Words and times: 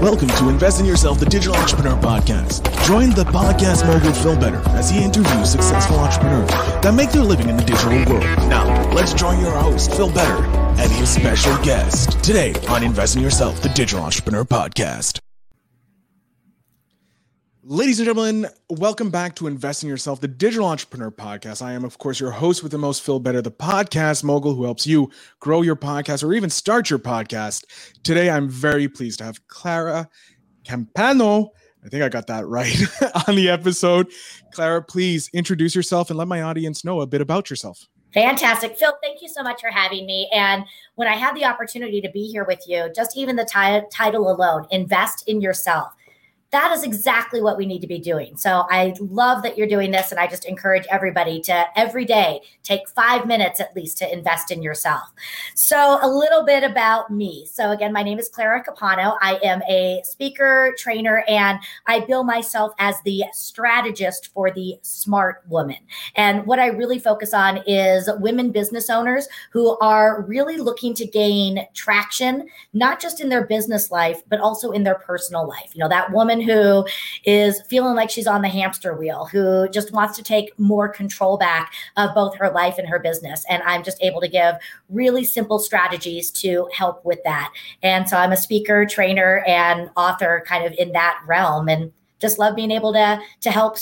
Welcome 0.00 0.28
to 0.28 0.50
Invest 0.50 0.78
in 0.78 0.84
Yourself, 0.84 1.18
the 1.18 1.24
Digital 1.24 1.56
Entrepreneur 1.56 1.96
Podcast. 1.96 2.62
Join 2.86 3.10
the 3.10 3.24
podcast 3.24 3.86
mogul 3.86 4.12
Phil 4.12 4.38
Better 4.38 4.60
as 4.76 4.90
he 4.90 5.02
interviews 5.02 5.50
successful 5.50 5.98
entrepreneurs 5.98 6.50
that 6.82 6.92
make 6.94 7.10
their 7.12 7.22
living 7.22 7.48
in 7.48 7.56
the 7.56 7.64
digital 7.64 7.92
world. 8.04 8.22
Now, 8.50 8.92
let's 8.92 9.14
join 9.14 9.40
your 9.40 9.52
host, 9.52 9.94
Phil 9.94 10.10
Better, 10.12 10.44
and 10.78 10.92
his 10.92 11.08
special 11.08 11.56
guest 11.64 12.22
today 12.22 12.52
on 12.68 12.82
Invest 12.82 13.16
in 13.16 13.22
Yourself, 13.22 13.62
the 13.62 13.70
Digital 13.70 14.04
Entrepreneur 14.04 14.44
Podcast. 14.44 15.25
Ladies 17.68 17.98
and 17.98 18.06
gentlemen, 18.06 18.46
welcome 18.70 19.10
back 19.10 19.34
to 19.34 19.48
Invest 19.48 19.82
in 19.82 19.88
Yourself, 19.88 20.20
the 20.20 20.28
Digital 20.28 20.68
Entrepreneur 20.68 21.10
Podcast. 21.10 21.62
I 21.62 21.72
am, 21.72 21.84
of 21.84 21.98
course, 21.98 22.20
your 22.20 22.30
host 22.30 22.62
with 22.62 22.70
the 22.70 22.78
most, 22.78 23.02
Phil 23.02 23.18
Better, 23.18 23.42
the 23.42 23.50
podcast 23.50 24.22
mogul 24.22 24.54
who 24.54 24.62
helps 24.62 24.86
you 24.86 25.10
grow 25.40 25.62
your 25.62 25.74
podcast 25.74 26.22
or 26.22 26.32
even 26.32 26.48
start 26.48 26.88
your 26.88 27.00
podcast. 27.00 27.64
Today, 28.04 28.30
I'm 28.30 28.48
very 28.48 28.86
pleased 28.86 29.18
to 29.18 29.24
have 29.24 29.44
Clara 29.48 30.08
Campano. 30.64 31.48
I 31.84 31.88
think 31.88 32.04
I 32.04 32.08
got 32.08 32.28
that 32.28 32.46
right 32.46 32.72
on 33.26 33.34
the 33.34 33.48
episode. 33.48 34.12
Clara, 34.52 34.80
please 34.80 35.28
introduce 35.32 35.74
yourself 35.74 36.08
and 36.08 36.16
let 36.16 36.28
my 36.28 36.42
audience 36.42 36.84
know 36.84 37.00
a 37.00 37.06
bit 37.08 37.20
about 37.20 37.50
yourself. 37.50 37.88
Fantastic. 38.14 38.76
Phil, 38.76 38.96
thank 39.02 39.20
you 39.20 39.28
so 39.28 39.42
much 39.42 39.60
for 39.60 39.70
having 39.70 40.06
me. 40.06 40.30
And 40.32 40.64
when 40.94 41.08
I 41.08 41.16
had 41.16 41.34
the 41.34 41.44
opportunity 41.44 42.00
to 42.00 42.10
be 42.12 42.28
here 42.28 42.44
with 42.44 42.62
you, 42.68 42.92
just 42.94 43.16
even 43.16 43.34
the 43.34 43.44
t- 43.44 43.88
title 43.92 44.30
alone, 44.30 44.68
Invest 44.70 45.24
in 45.26 45.40
Yourself 45.40 45.95
that 46.56 46.72
is 46.72 46.84
exactly 46.84 47.42
what 47.42 47.58
we 47.58 47.66
need 47.66 47.80
to 47.80 47.86
be 47.86 47.98
doing. 47.98 48.34
So 48.38 48.64
I 48.70 48.94
love 48.98 49.42
that 49.42 49.58
you're 49.58 49.66
doing 49.66 49.90
this. 49.90 50.10
And 50.10 50.18
I 50.18 50.26
just 50.26 50.46
encourage 50.46 50.86
everybody 50.90 51.38
to 51.42 51.66
every 51.78 52.06
day 52.06 52.40
take 52.62 52.88
five 52.88 53.26
minutes 53.26 53.60
at 53.60 53.76
least 53.76 53.98
to 53.98 54.10
invest 54.10 54.50
in 54.50 54.62
yourself. 54.62 55.02
So, 55.54 55.98
a 56.02 56.08
little 56.08 56.44
bit 56.44 56.64
about 56.64 57.10
me. 57.10 57.46
So, 57.50 57.72
again, 57.72 57.92
my 57.92 58.02
name 58.02 58.18
is 58.18 58.30
Clara 58.30 58.62
Capano. 58.62 59.18
I 59.20 59.38
am 59.44 59.60
a 59.68 60.00
speaker, 60.02 60.74
trainer, 60.78 61.24
and 61.28 61.58
I 61.86 62.00
bill 62.00 62.24
myself 62.24 62.72
as 62.78 62.96
the 63.04 63.24
strategist 63.32 64.32
for 64.32 64.50
the 64.50 64.76
smart 64.80 65.42
woman. 65.48 65.76
And 66.14 66.46
what 66.46 66.58
I 66.58 66.68
really 66.68 66.98
focus 66.98 67.34
on 67.34 67.58
is 67.66 68.08
women 68.18 68.50
business 68.50 68.88
owners 68.88 69.28
who 69.52 69.78
are 69.80 70.22
really 70.22 70.56
looking 70.56 70.94
to 70.94 71.06
gain 71.06 71.66
traction, 71.74 72.48
not 72.72 72.98
just 72.98 73.20
in 73.20 73.28
their 73.28 73.46
business 73.46 73.90
life, 73.90 74.22
but 74.28 74.40
also 74.40 74.70
in 74.70 74.84
their 74.84 74.94
personal 74.94 75.46
life. 75.46 75.70
You 75.74 75.80
know, 75.80 75.88
that 75.88 76.12
woman 76.12 76.40
who 76.46 76.86
is 77.24 77.60
feeling 77.68 77.94
like 77.94 78.10
she's 78.10 78.26
on 78.26 78.42
the 78.42 78.48
hamster 78.48 78.94
wheel, 78.94 79.26
who 79.26 79.68
just 79.68 79.92
wants 79.92 80.16
to 80.16 80.22
take 80.22 80.58
more 80.58 80.88
control 80.88 81.36
back 81.36 81.72
of 81.96 82.14
both 82.14 82.36
her 82.36 82.50
life 82.50 82.78
and 82.78 82.88
her 82.88 82.98
business. 82.98 83.44
And 83.48 83.62
I'm 83.64 83.82
just 83.82 84.02
able 84.02 84.20
to 84.20 84.28
give 84.28 84.54
really 84.88 85.24
simple 85.24 85.58
strategies 85.58 86.30
to 86.32 86.68
help 86.72 87.04
with 87.04 87.22
that. 87.24 87.52
And 87.82 88.08
so 88.08 88.16
I'm 88.16 88.32
a 88.32 88.36
speaker, 88.36 88.86
trainer, 88.86 89.44
and 89.46 89.90
author 89.96 90.44
kind 90.46 90.64
of 90.64 90.72
in 90.78 90.92
that 90.92 91.20
realm 91.26 91.68
and 91.68 91.92
just 92.20 92.38
love 92.38 92.56
being 92.56 92.70
able 92.70 92.92
to 92.92 93.20
to 93.40 93.50
help 93.50 93.76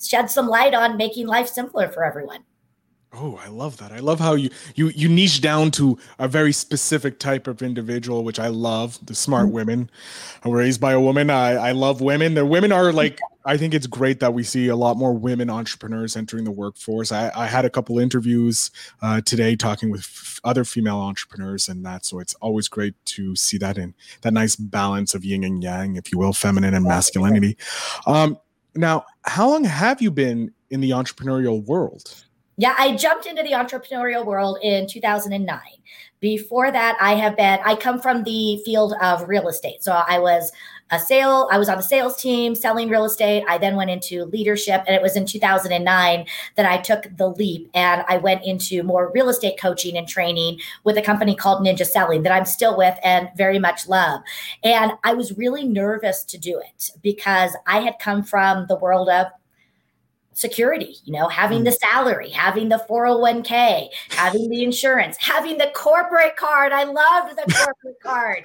shed 0.00 0.30
some 0.30 0.46
light 0.46 0.74
on 0.74 0.96
making 0.96 1.26
life 1.26 1.48
simpler 1.48 1.88
for 1.88 2.04
everyone. 2.04 2.44
Oh, 3.12 3.40
I 3.42 3.48
love 3.48 3.78
that. 3.78 3.90
I 3.90 3.98
love 3.98 4.20
how 4.20 4.34
you 4.34 4.50
you 4.76 4.88
you 4.90 5.08
niche 5.08 5.40
down 5.40 5.72
to 5.72 5.98
a 6.20 6.28
very 6.28 6.52
specific 6.52 7.18
type 7.18 7.48
of 7.48 7.60
individual, 7.60 8.22
which 8.22 8.38
I 8.38 8.46
love. 8.46 9.04
The 9.04 9.16
smart 9.16 9.46
mm-hmm. 9.46 9.54
women. 9.54 9.90
I'm 10.44 10.52
raised 10.52 10.80
by 10.80 10.92
a 10.92 11.00
woman. 11.00 11.28
I 11.28 11.54
I 11.54 11.72
love 11.72 12.00
women. 12.00 12.34
The 12.34 12.46
women 12.46 12.70
are 12.70 12.92
like 12.92 13.18
I 13.44 13.56
think 13.56 13.74
it's 13.74 13.88
great 13.88 14.20
that 14.20 14.32
we 14.32 14.44
see 14.44 14.68
a 14.68 14.76
lot 14.76 14.96
more 14.96 15.12
women 15.12 15.50
entrepreneurs 15.50 16.14
entering 16.14 16.44
the 16.44 16.52
workforce. 16.52 17.10
I, 17.10 17.32
I 17.34 17.46
had 17.46 17.64
a 17.64 17.70
couple 17.70 17.98
interviews 17.98 18.70
uh, 19.02 19.22
today 19.22 19.56
talking 19.56 19.90
with 19.90 20.02
f- 20.02 20.40
other 20.44 20.64
female 20.64 20.98
entrepreneurs 20.98 21.68
and 21.68 21.84
that. 21.84 22.04
So 22.04 22.20
it's 22.20 22.34
always 22.34 22.68
great 22.68 22.94
to 23.06 23.34
see 23.34 23.58
that 23.58 23.76
in 23.76 23.94
that 24.22 24.34
nice 24.34 24.54
balance 24.54 25.14
of 25.14 25.24
yin 25.24 25.42
and 25.42 25.62
yang, 25.62 25.96
if 25.96 26.12
you 26.12 26.18
will, 26.18 26.32
feminine 26.32 26.74
and 26.74 26.84
masculinity. 26.84 27.56
Um, 28.06 28.38
now, 28.76 29.04
how 29.24 29.48
long 29.48 29.64
have 29.64 30.00
you 30.00 30.12
been 30.12 30.52
in 30.68 30.80
the 30.80 30.90
entrepreneurial 30.90 31.64
world? 31.64 32.24
Yeah, 32.60 32.74
I 32.76 32.94
jumped 32.94 33.24
into 33.24 33.42
the 33.42 33.52
entrepreneurial 33.52 34.26
world 34.26 34.58
in 34.62 34.86
2009. 34.86 35.58
Before 36.20 36.70
that, 36.70 36.98
I 37.00 37.14
have 37.14 37.34
been, 37.34 37.58
I 37.64 37.74
come 37.74 37.98
from 37.98 38.22
the 38.22 38.60
field 38.66 38.92
of 39.00 39.26
real 39.26 39.48
estate. 39.48 39.82
So 39.82 39.92
I 39.92 40.18
was 40.18 40.52
a 40.90 40.98
sale, 40.98 41.48
I 41.50 41.56
was 41.56 41.70
on 41.70 41.78
the 41.78 41.82
sales 41.82 42.20
team 42.20 42.54
selling 42.54 42.90
real 42.90 43.06
estate. 43.06 43.44
I 43.48 43.56
then 43.56 43.76
went 43.76 43.88
into 43.88 44.26
leadership. 44.26 44.84
And 44.86 44.94
it 44.94 45.00
was 45.00 45.16
in 45.16 45.24
2009 45.24 46.26
that 46.56 46.66
I 46.66 46.76
took 46.76 47.06
the 47.16 47.28
leap 47.28 47.70
and 47.72 48.04
I 48.08 48.18
went 48.18 48.44
into 48.44 48.82
more 48.82 49.10
real 49.14 49.30
estate 49.30 49.58
coaching 49.58 49.96
and 49.96 50.06
training 50.06 50.60
with 50.84 50.98
a 50.98 51.02
company 51.02 51.34
called 51.34 51.64
Ninja 51.64 51.86
Selling 51.86 52.24
that 52.24 52.32
I'm 52.32 52.44
still 52.44 52.76
with 52.76 52.98
and 53.02 53.30
very 53.38 53.58
much 53.58 53.88
love. 53.88 54.20
And 54.62 54.92
I 55.02 55.14
was 55.14 55.38
really 55.38 55.64
nervous 55.64 56.24
to 56.24 56.36
do 56.36 56.58
it 56.58 56.90
because 57.00 57.56
I 57.66 57.80
had 57.80 57.98
come 57.98 58.22
from 58.22 58.66
the 58.66 58.76
world 58.76 59.08
of 59.08 59.28
security, 60.40 60.96
you 61.04 61.12
know, 61.12 61.28
having 61.28 61.64
the 61.64 61.70
mm. 61.70 61.78
salary, 61.90 62.30
having 62.30 62.68
the 62.68 62.84
401k, 62.88 63.88
having 64.08 64.48
the 64.48 64.64
insurance, 64.64 65.16
having 65.18 65.58
the 65.58 65.70
corporate 65.74 66.36
card. 66.36 66.72
I 66.72 66.84
loved 66.84 67.36
the 67.36 67.52
corporate 67.64 68.00
card. 68.02 68.44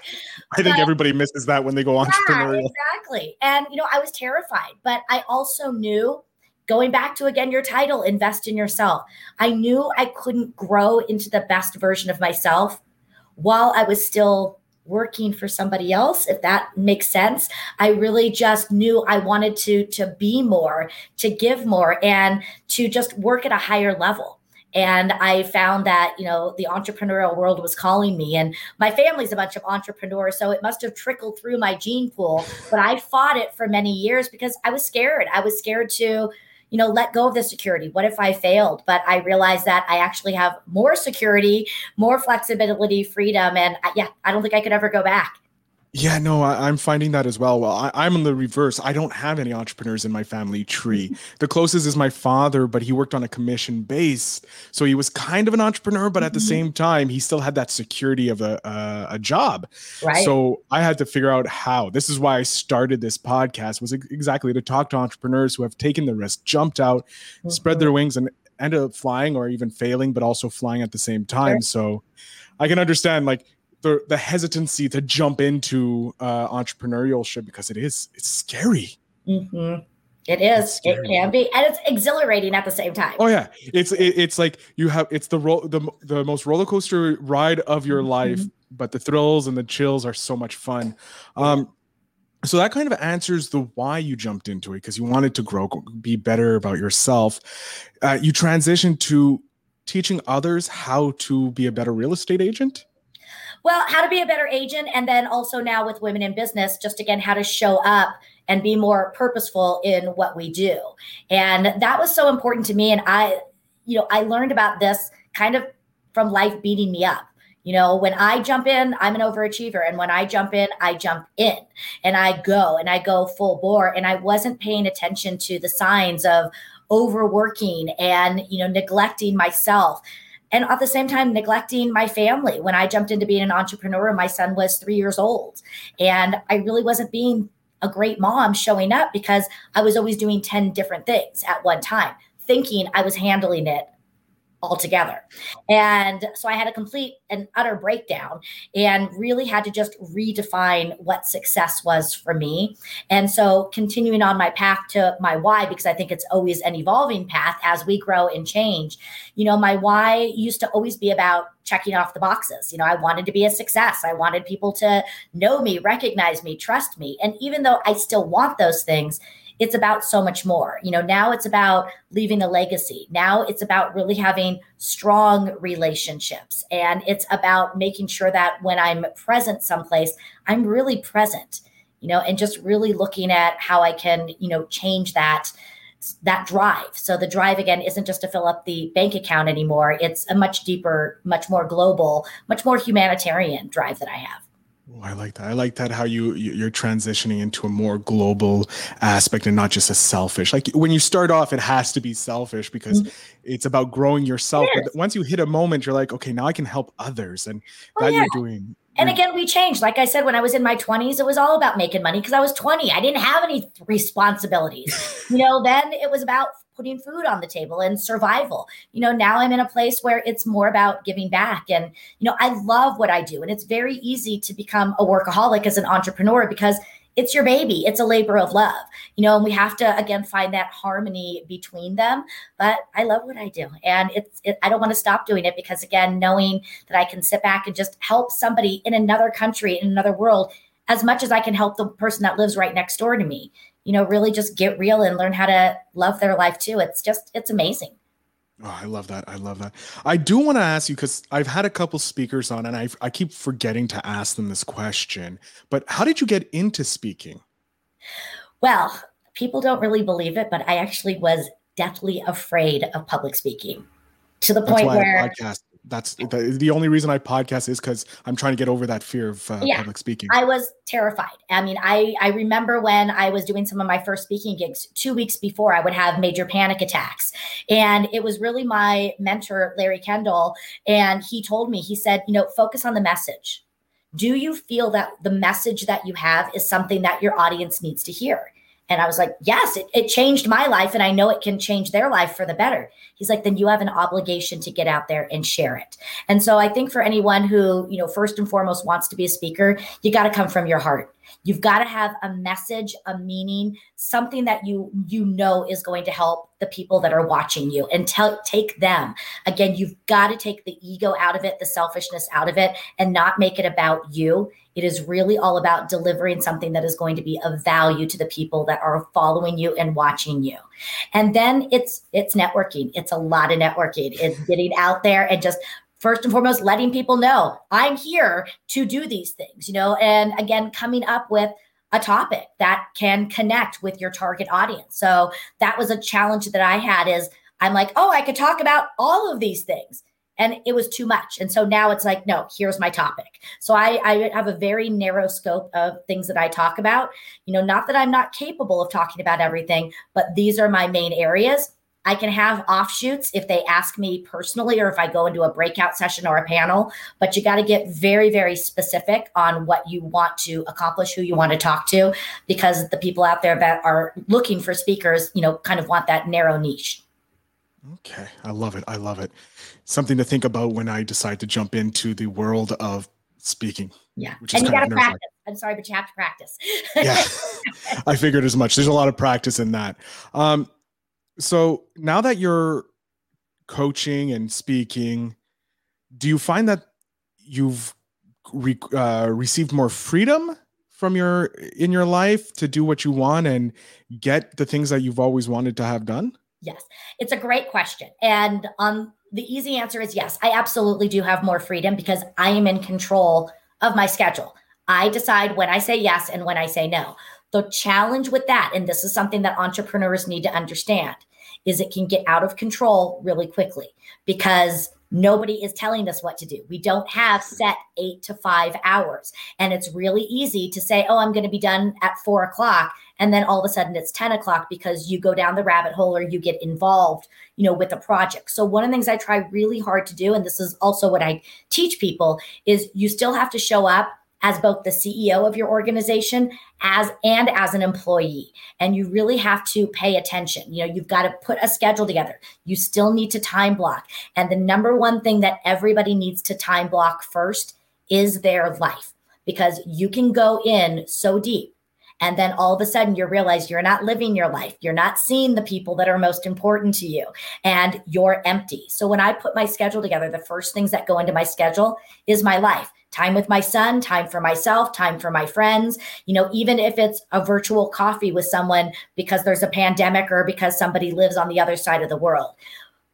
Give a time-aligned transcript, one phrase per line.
[0.53, 2.61] I think but, everybody misses that when they go entrepreneurial.
[2.61, 3.37] Yeah, exactly.
[3.41, 6.23] And, you know, I was terrified, but I also knew
[6.67, 9.03] going back to again your title, invest in yourself.
[9.39, 12.81] I knew I couldn't grow into the best version of myself
[13.35, 17.49] while I was still working for somebody else if that makes sense.
[17.79, 22.87] I really just knew i wanted to to be more to give more and to
[22.87, 24.39] just work at a higher level.
[24.73, 29.31] And i found that you know the entrepreneurial world was calling me and my family's
[29.31, 32.45] a bunch of entrepreneurs so it must have trickled through my gene pool.
[32.69, 35.27] But i fought it for many years because i was scared.
[35.33, 36.29] I was scared to
[36.75, 37.87] you know, let go of the security.
[37.87, 38.83] What if I failed?
[38.85, 43.55] But I realized that I actually have more security, more flexibility, freedom.
[43.55, 45.39] And I, yeah, I don't think I could ever go back.
[45.97, 47.57] Yeah, no, I, am finding that as well.
[47.57, 48.81] Well, I, am in the reverse.
[48.83, 51.15] I don't have any entrepreneurs in my family tree.
[51.39, 54.41] The closest is my father, but he worked on a commission base,
[54.71, 56.47] so he was kind of an entrepreneur, but at the mm-hmm.
[56.47, 59.67] same time, he still had that security of a a, a job.
[60.03, 60.23] Right.
[60.23, 61.89] So I had to figure out how.
[61.89, 63.81] This is why I started this podcast.
[63.81, 67.49] Was exactly to talk to entrepreneurs who have taken the risk, jumped out, mm-hmm.
[67.49, 68.29] spread their wings, and
[68.59, 71.57] ended up flying or even failing, but also flying at the same time.
[71.57, 71.61] Sure.
[71.61, 72.03] So
[72.59, 73.45] I can understand like
[73.85, 78.97] the the hesitancy to jump into uh, entrepreneurship because it is it's scary.
[79.27, 79.83] Mm-hmm.
[80.27, 80.81] It is.
[80.83, 83.13] It can be, and it's exhilarating at the same time.
[83.19, 86.65] Oh yeah, it's it, it's like you have it's the ro- the the most roller
[86.65, 88.09] coaster ride of your mm-hmm.
[88.09, 88.41] life,
[88.71, 90.95] but the thrills and the chills are so much fun.
[91.35, 91.69] Um,
[92.43, 95.43] so that kind of answers the why you jumped into it because you wanted to
[95.43, 95.69] grow,
[96.01, 97.39] be better about yourself.
[98.01, 99.41] Uh, you transitioned to
[99.85, 102.85] teaching others how to be a better real estate agent.
[103.65, 104.89] Well, how to be a better agent.
[104.93, 108.09] And then also now with women in business, just again, how to show up
[108.47, 110.79] and be more purposeful in what we do.
[111.31, 112.91] And that was so important to me.
[112.91, 113.39] And I,
[113.87, 115.65] you know, I learned about this kind of
[116.13, 117.25] from life beating me up.
[117.63, 119.81] You know, when I jump in, I'm an overachiever.
[119.87, 121.57] And when I jump in, I jump in
[122.03, 123.87] and I go and I go full bore.
[123.97, 126.51] And I wasn't paying attention to the signs of
[126.91, 130.01] overworking and, you know, neglecting myself
[130.55, 132.61] and at the same time neglecting my family.
[132.61, 135.61] When i jumped into being an entrepreneur my son was three years old.
[135.99, 137.49] And i really wasn't being
[137.81, 139.43] a great mom showing up because
[139.75, 143.87] i was always doing 10 different things at one time thinking i was handling it
[144.65, 145.21] altogether.
[145.69, 148.39] And so I had a complete and utter breakdown
[148.73, 152.77] and really had to just redefine what success was for me.
[153.09, 156.75] And so continuing on my path to my why, because I think it's always an
[156.75, 158.97] evolving path as we grow and change.
[159.35, 162.71] You know, my why used to always be about checking off the boxes.
[162.71, 164.03] You know, I wanted to be a success.
[164.05, 165.03] I wanted people to
[165.33, 167.17] know me, recognize me, trust me.
[167.21, 169.19] And even though I still want those things,
[169.59, 170.79] it's about so much more.
[170.83, 173.07] You know, now it's about leaving a legacy.
[173.09, 176.65] Now it's about really having strong relationships.
[176.71, 180.13] And it's about making sure that when I'm present someplace,
[180.47, 181.61] I'm really present,
[182.01, 185.51] you know, and just really looking at how I can, you know, change that
[186.21, 186.89] that drive.
[186.93, 189.97] So the drive again isn't just to fill up the bank account anymore.
[189.99, 194.43] It's a much deeper, much more global, much more humanitarian drive that I have.
[195.01, 195.47] I like that.
[195.47, 198.69] I like that how you you're transitioning into a more global
[199.01, 200.53] aspect and not just a selfish.
[200.53, 203.09] Like when you start off, it has to be selfish because mm-hmm.
[203.43, 204.67] it's about growing yourself.
[204.75, 207.63] But once you hit a moment, you're like, okay, now I can help others, and
[207.97, 208.19] oh, that yeah.
[208.19, 208.75] you're doing.
[208.97, 209.81] And again, we changed.
[209.81, 212.19] Like I said, when I was in my 20s, it was all about making money
[212.21, 212.91] because I was 20.
[212.91, 215.25] I didn't have any responsibilities.
[215.29, 218.67] you know, then it was about putting food on the table and survival.
[218.91, 221.65] You know, now I'm in a place where it's more about giving back.
[221.69, 223.41] And, you know, I love what I do.
[223.41, 226.77] And it's very easy to become a workaholic as an entrepreneur because
[227.15, 227.85] it's your baby.
[227.85, 228.85] It's a labor of love,
[229.15, 232.25] you know, and we have to again find that harmony between them.
[232.57, 235.45] But I love what I do, and it's it, I don't want to stop doing
[235.45, 239.31] it because again, knowing that I can sit back and just help somebody in another
[239.31, 240.51] country in another world
[240.87, 243.51] as much as I can help the person that lives right next door to me
[243.85, 246.79] you know, really just get real and learn how to love their life too.
[246.79, 247.95] It's just, it's amazing.
[248.63, 249.25] Oh, I love that.
[249.27, 249.73] I love that.
[250.05, 252.87] I do want to ask you because I've had a couple speakers on and I,
[253.01, 255.39] I keep forgetting to ask them this question.
[255.69, 257.41] But how did you get into speaking?
[258.61, 258.97] Well,
[259.33, 263.85] people don't really believe it, but I actually was deathly afraid of public speaking
[264.41, 265.31] to the That's point where
[265.87, 269.03] that's the, the only reason I podcast is because I'm trying to get over that
[269.03, 270.29] fear of uh, yeah, public speaking.
[270.31, 271.37] I was terrified.
[271.49, 274.87] I mean, I I remember when I was doing some of my first speaking gigs.
[274.95, 277.31] Two weeks before, I would have major panic attacks,
[277.69, 280.55] and it was really my mentor Larry Kendall,
[280.87, 283.63] and he told me he said, you know, focus on the message.
[284.15, 288.01] Do you feel that the message that you have is something that your audience needs
[288.03, 288.51] to hear?
[288.89, 290.93] And I was like, yes, it, it changed my life.
[290.93, 292.91] And I know it can change their life for the better.
[293.15, 295.97] He's like, then you have an obligation to get out there and share it.
[296.27, 299.25] And so I think for anyone who, you know, first and foremost wants to be
[299.25, 301.14] a speaker, you got to come from your heart.
[301.43, 306.03] You've got to have a message, a meaning, something that you you know is going
[306.05, 309.13] to help the people that are watching you and tell take them.
[309.45, 312.75] Again, you've got to take the ego out of it, the selfishness out of it
[312.97, 314.51] and not make it about you.
[314.75, 318.17] It is really all about delivering something that is going to be of value to
[318.17, 320.57] the people that are following you and watching you.
[321.13, 322.91] And then it's it's networking.
[322.93, 324.17] It's a lot of networking.
[324.19, 325.59] It's getting out there and just
[325.99, 330.33] first and foremost letting people know i'm here to do these things you know and
[330.39, 331.51] again coming up with
[331.95, 334.97] a topic that can connect with your target audience.
[334.97, 337.29] So that was a challenge that i had is
[337.61, 340.03] i'm like oh i could talk about all of these things
[340.37, 341.37] and it was too much.
[341.39, 343.39] And so now it's like no here's my topic.
[343.61, 347.09] So I, I have a very narrow scope of things that i talk about.
[347.45, 350.87] You know not that i'm not capable of talking about everything but these are my
[350.87, 351.71] main areas
[352.05, 355.51] I can have offshoots if they ask me personally or if I go into a
[355.51, 359.89] breakout session or a panel, but you got to get very, very specific on what
[359.89, 362.13] you want to accomplish, who you want to talk to,
[362.47, 366.07] because the people out there that are looking for speakers, you know, kind of want
[366.07, 367.01] that narrow niche.
[367.93, 368.27] Okay.
[368.43, 368.83] I love it.
[368.87, 369.31] I love it.
[369.85, 373.07] Something to think about when I decide to jump into the world of
[373.37, 373.91] speaking.
[374.15, 374.35] Yeah.
[374.53, 375.19] and you got to practice.
[375.47, 376.57] I'm sorry, but you have to practice.
[376.95, 377.23] yeah.
[378.07, 378.75] I figured as much.
[378.75, 379.97] There's a lot of practice in that.
[380.33, 380.69] Um,
[381.39, 382.85] so now that you're
[383.67, 385.35] coaching and speaking,
[386.17, 386.85] do you find that
[387.37, 387.93] you've
[388.53, 390.55] re- uh, received more freedom
[390.89, 393.73] from your in your life to do what you want and
[394.19, 396.33] get the things that you've always wanted to have done?
[396.61, 396.81] Yes,
[397.19, 400.39] it's a great question, and um, the easy answer is yes.
[400.41, 403.51] I absolutely do have more freedom because I am in control
[403.81, 404.55] of my schedule.
[404.87, 407.15] I decide when I say yes and when I say no.
[407.51, 411.15] The challenge with that, and this is something that entrepreneurs need to understand,
[411.65, 413.87] is it can get out of control really quickly
[414.25, 416.61] because Nobody is telling us what to do.
[416.67, 419.31] We don't have set eight to five hours.
[419.59, 422.93] And it's really easy to say, oh, I'm going to be done at four o'clock.
[423.19, 425.93] And then all of a sudden it's 10 o'clock because you go down the rabbit
[425.93, 428.51] hole or you get involved, you know, with a project.
[428.51, 431.09] So one of the things I try really hard to do, and this is also
[431.09, 434.09] what I teach people, is you still have to show up
[434.45, 438.53] as both the CEO of your organization as and as an employee.
[438.79, 440.71] And you really have to pay attention.
[440.71, 442.39] You know you've got to put a schedule together.
[442.63, 444.07] You still need to time block.
[444.35, 447.75] And the number one thing that everybody needs to time block first
[448.07, 449.13] is their life
[449.47, 451.73] because you can go in so deep
[452.21, 454.75] and then all of a sudden you realize you're not living your life.
[454.79, 457.25] You're not seeing the people that are most important to you
[457.63, 458.85] and you're empty.
[458.89, 461.97] So when I put my schedule together, the first things that go into my schedule
[462.27, 465.97] is my life time with my son, time for myself, time for my friends.
[466.25, 470.43] You know, even if it's a virtual coffee with someone because there's a pandemic or
[470.43, 472.51] because somebody lives on the other side of the world.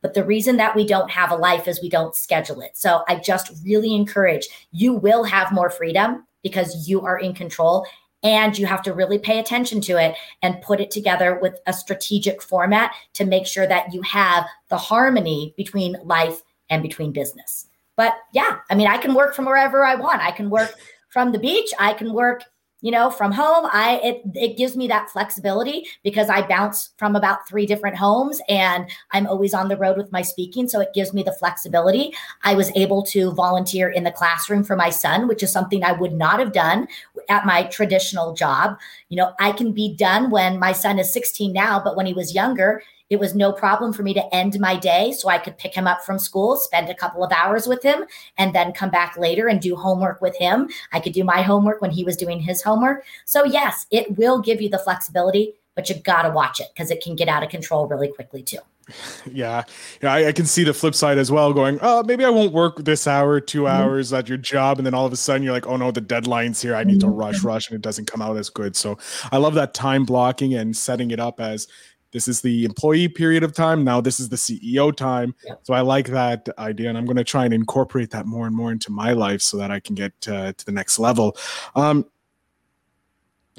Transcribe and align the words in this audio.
But 0.01 0.15
the 0.15 0.23
reason 0.23 0.57
that 0.57 0.75
we 0.75 0.87
don't 0.87 1.11
have 1.11 1.31
a 1.31 1.35
life 1.35 1.67
is 1.67 1.81
we 1.81 1.89
don't 1.89 2.15
schedule 2.15 2.61
it. 2.61 2.75
So 2.75 3.03
I 3.07 3.17
just 3.17 3.51
really 3.63 3.93
encourage 3.93 4.47
you 4.71 4.93
will 4.93 5.23
have 5.23 5.51
more 5.51 5.69
freedom 5.69 6.25
because 6.41 6.89
you 6.89 7.01
are 7.01 7.19
in 7.19 7.35
control 7.35 7.85
and 8.23 8.57
you 8.57 8.65
have 8.65 8.81
to 8.83 8.93
really 8.93 9.19
pay 9.19 9.39
attention 9.39 9.81
to 9.81 9.97
it 9.97 10.15
and 10.41 10.61
put 10.61 10.79
it 10.79 10.89
together 10.89 11.39
with 11.39 11.59
a 11.67 11.73
strategic 11.73 12.41
format 12.41 12.91
to 13.13 13.25
make 13.25 13.45
sure 13.45 13.67
that 13.67 13.93
you 13.93 14.01
have 14.01 14.45
the 14.69 14.77
harmony 14.77 15.53
between 15.57 15.97
life 16.03 16.41
and 16.69 16.81
between 16.81 17.11
business. 17.11 17.67
But 18.01 18.15
yeah, 18.33 18.57
I 18.71 18.73
mean, 18.73 18.87
I 18.87 18.97
can 18.97 19.13
work 19.13 19.35
from 19.35 19.45
wherever 19.45 19.85
I 19.85 19.93
want. 19.93 20.23
I 20.23 20.31
can 20.31 20.49
work 20.49 20.73
from 21.09 21.31
the 21.31 21.37
beach. 21.37 21.69
I 21.77 21.93
can 21.93 22.13
work, 22.13 22.41
you 22.81 22.89
know, 22.89 23.11
from 23.11 23.31
home. 23.31 23.69
I 23.71 23.99
it 24.03 24.23
it 24.33 24.57
gives 24.57 24.75
me 24.75 24.87
that 24.87 25.11
flexibility 25.11 25.85
because 26.03 26.27
I 26.27 26.41
bounce 26.41 26.93
from 26.97 27.15
about 27.15 27.47
three 27.47 27.67
different 27.67 27.95
homes 27.95 28.41
and 28.49 28.89
I'm 29.11 29.27
always 29.27 29.53
on 29.53 29.67
the 29.67 29.77
road 29.77 29.97
with 29.97 30.11
my 30.11 30.23
speaking, 30.23 30.67
so 30.67 30.79
it 30.79 30.95
gives 30.95 31.13
me 31.13 31.21
the 31.21 31.33
flexibility. 31.33 32.11
I 32.43 32.55
was 32.55 32.71
able 32.75 33.03
to 33.13 33.33
volunteer 33.33 33.89
in 33.89 34.03
the 34.03 34.11
classroom 34.11 34.63
for 34.63 34.75
my 34.75 34.89
son, 34.89 35.27
which 35.27 35.43
is 35.43 35.51
something 35.51 35.83
I 35.83 35.91
would 35.91 36.13
not 36.13 36.39
have 36.39 36.53
done 36.53 36.87
at 37.29 37.45
my 37.45 37.65
traditional 37.65 38.33
job. 38.33 38.79
You 39.09 39.17
know, 39.17 39.33
I 39.39 39.51
can 39.51 39.73
be 39.73 39.95
done 39.95 40.31
when 40.31 40.57
my 40.57 40.71
son 40.71 40.97
is 40.97 41.13
16 41.13 41.53
now, 41.53 41.79
but 41.83 41.95
when 41.95 42.07
he 42.07 42.13
was 42.13 42.33
younger, 42.33 42.81
it 43.11 43.19
was 43.19 43.35
no 43.35 43.51
problem 43.51 43.91
for 43.91 44.03
me 44.03 44.13
to 44.13 44.33
end 44.33 44.57
my 44.57 44.77
day 44.77 45.11
so 45.11 45.27
I 45.27 45.37
could 45.37 45.57
pick 45.57 45.75
him 45.75 45.85
up 45.85 46.01
from 46.01 46.17
school, 46.17 46.55
spend 46.55 46.89
a 46.89 46.95
couple 46.95 47.25
of 47.25 47.31
hours 47.33 47.67
with 47.67 47.83
him, 47.83 48.05
and 48.37 48.55
then 48.55 48.71
come 48.71 48.89
back 48.89 49.17
later 49.17 49.49
and 49.49 49.59
do 49.59 49.75
homework 49.75 50.21
with 50.21 50.35
him. 50.37 50.69
I 50.93 51.01
could 51.01 51.11
do 51.11 51.25
my 51.25 51.41
homework 51.41 51.81
when 51.81 51.91
he 51.91 52.05
was 52.05 52.15
doing 52.15 52.39
his 52.39 52.61
homework. 52.61 53.03
So, 53.25 53.43
yes, 53.43 53.85
it 53.91 54.17
will 54.17 54.39
give 54.39 54.61
you 54.61 54.69
the 54.69 54.79
flexibility, 54.79 55.55
but 55.75 55.89
you 55.89 55.95
got 55.95 56.21
to 56.21 56.29
watch 56.29 56.61
it 56.61 56.67
because 56.73 56.89
it 56.89 57.03
can 57.03 57.17
get 57.17 57.27
out 57.27 57.43
of 57.43 57.49
control 57.49 57.85
really 57.85 58.07
quickly 58.07 58.43
too. 58.43 58.59
Yeah, 59.31 59.63
yeah, 60.01 60.13
I, 60.13 60.27
I, 60.27 60.31
can 60.31 60.45
see 60.45 60.63
the 60.63 60.73
flip 60.73 60.95
side 60.95 61.17
as 61.17 61.31
well. 61.31 61.53
Going, 61.53 61.79
oh, 61.81 62.03
maybe 62.03 62.25
I 62.25 62.29
won't 62.29 62.51
work 62.51 62.77
this 62.83 63.07
hour, 63.07 63.39
2 63.39 63.59
mm-hmm. 63.59 63.67
hours 63.67 64.11
at 64.11 64.27
your 64.27 64.37
job, 64.37 64.79
and 64.79 64.85
then 64.85 64.93
all 64.93 65.05
of 65.05 65.13
a 65.13 65.15
sudden 65.15 65.43
you're 65.43 65.53
like, 65.53 65.67
oh 65.67 65.77
no, 65.77 65.91
the 65.91 66.01
deadline's 66.01 66.61
here. 66.61 66.75
I 66.75 66.83
need 66.83 66.99
to 67.01 67.07
rush, 67.07 67.37
mm-hmm. 67.37 67.47
rush, 67.47 67.69
and 67.69 67.75
it 67.75 67.81
doesn't 67.81 68.05
come 68.05 68.21
out 68.21 68.35
as 68.37 68.49
good. 68.49 68.75
So 68.75 68.97
I 69.31 69.37
love 69.37 69.53
that 69.53 69.73
time 69.73 70.05
blocking 70.05 70.55
and 70.55 70.75
setting 70.75 71.11
it 71.11 71.19
up 71.19 71.39
as 71.39 71.67
this 72.11 72.27
is 72.27 72.41
the 72.41 72.65
employee 72.65 73.07
period 73.07 73.43
of 73.43 73.53
time. 73.53 73.83
Now 73.83 74.01
this 74.01 74.19
is 74.19 74.29
the 74.29 74.35
CEO 74.35 74.95
time. 74.95 75.33
Yeah. 75.45 75.55
So 75.63 75.73
I 75.73 75.81
like 75.81 76.07
that 76.07 76.47
idea, 76.57 76.89
and 76.89 76.97
I'm 76.97 77.05
going 77.05 77.17
to 77.17 77.23
try 77.23 77.45
and 77.45 77.53
incorporate 77.53 78.11
that 78.11 78.25
more 78.25 78.47
and 78.47 78.55
more 78.55 78.71
into 78.71 78.91
my 78.91 79.13
life 79.13 79.41
so 79.41 79.57
that 79.57 79.71
I 79.71 79.79
can 79.79 79.95
get 79.95 80.13
uh, 80.27 80.53
to 80.53 80.65
the 80.65 80.71
next 80.71 80.99
level. 80.99 81.37
Um, 81.75 82.05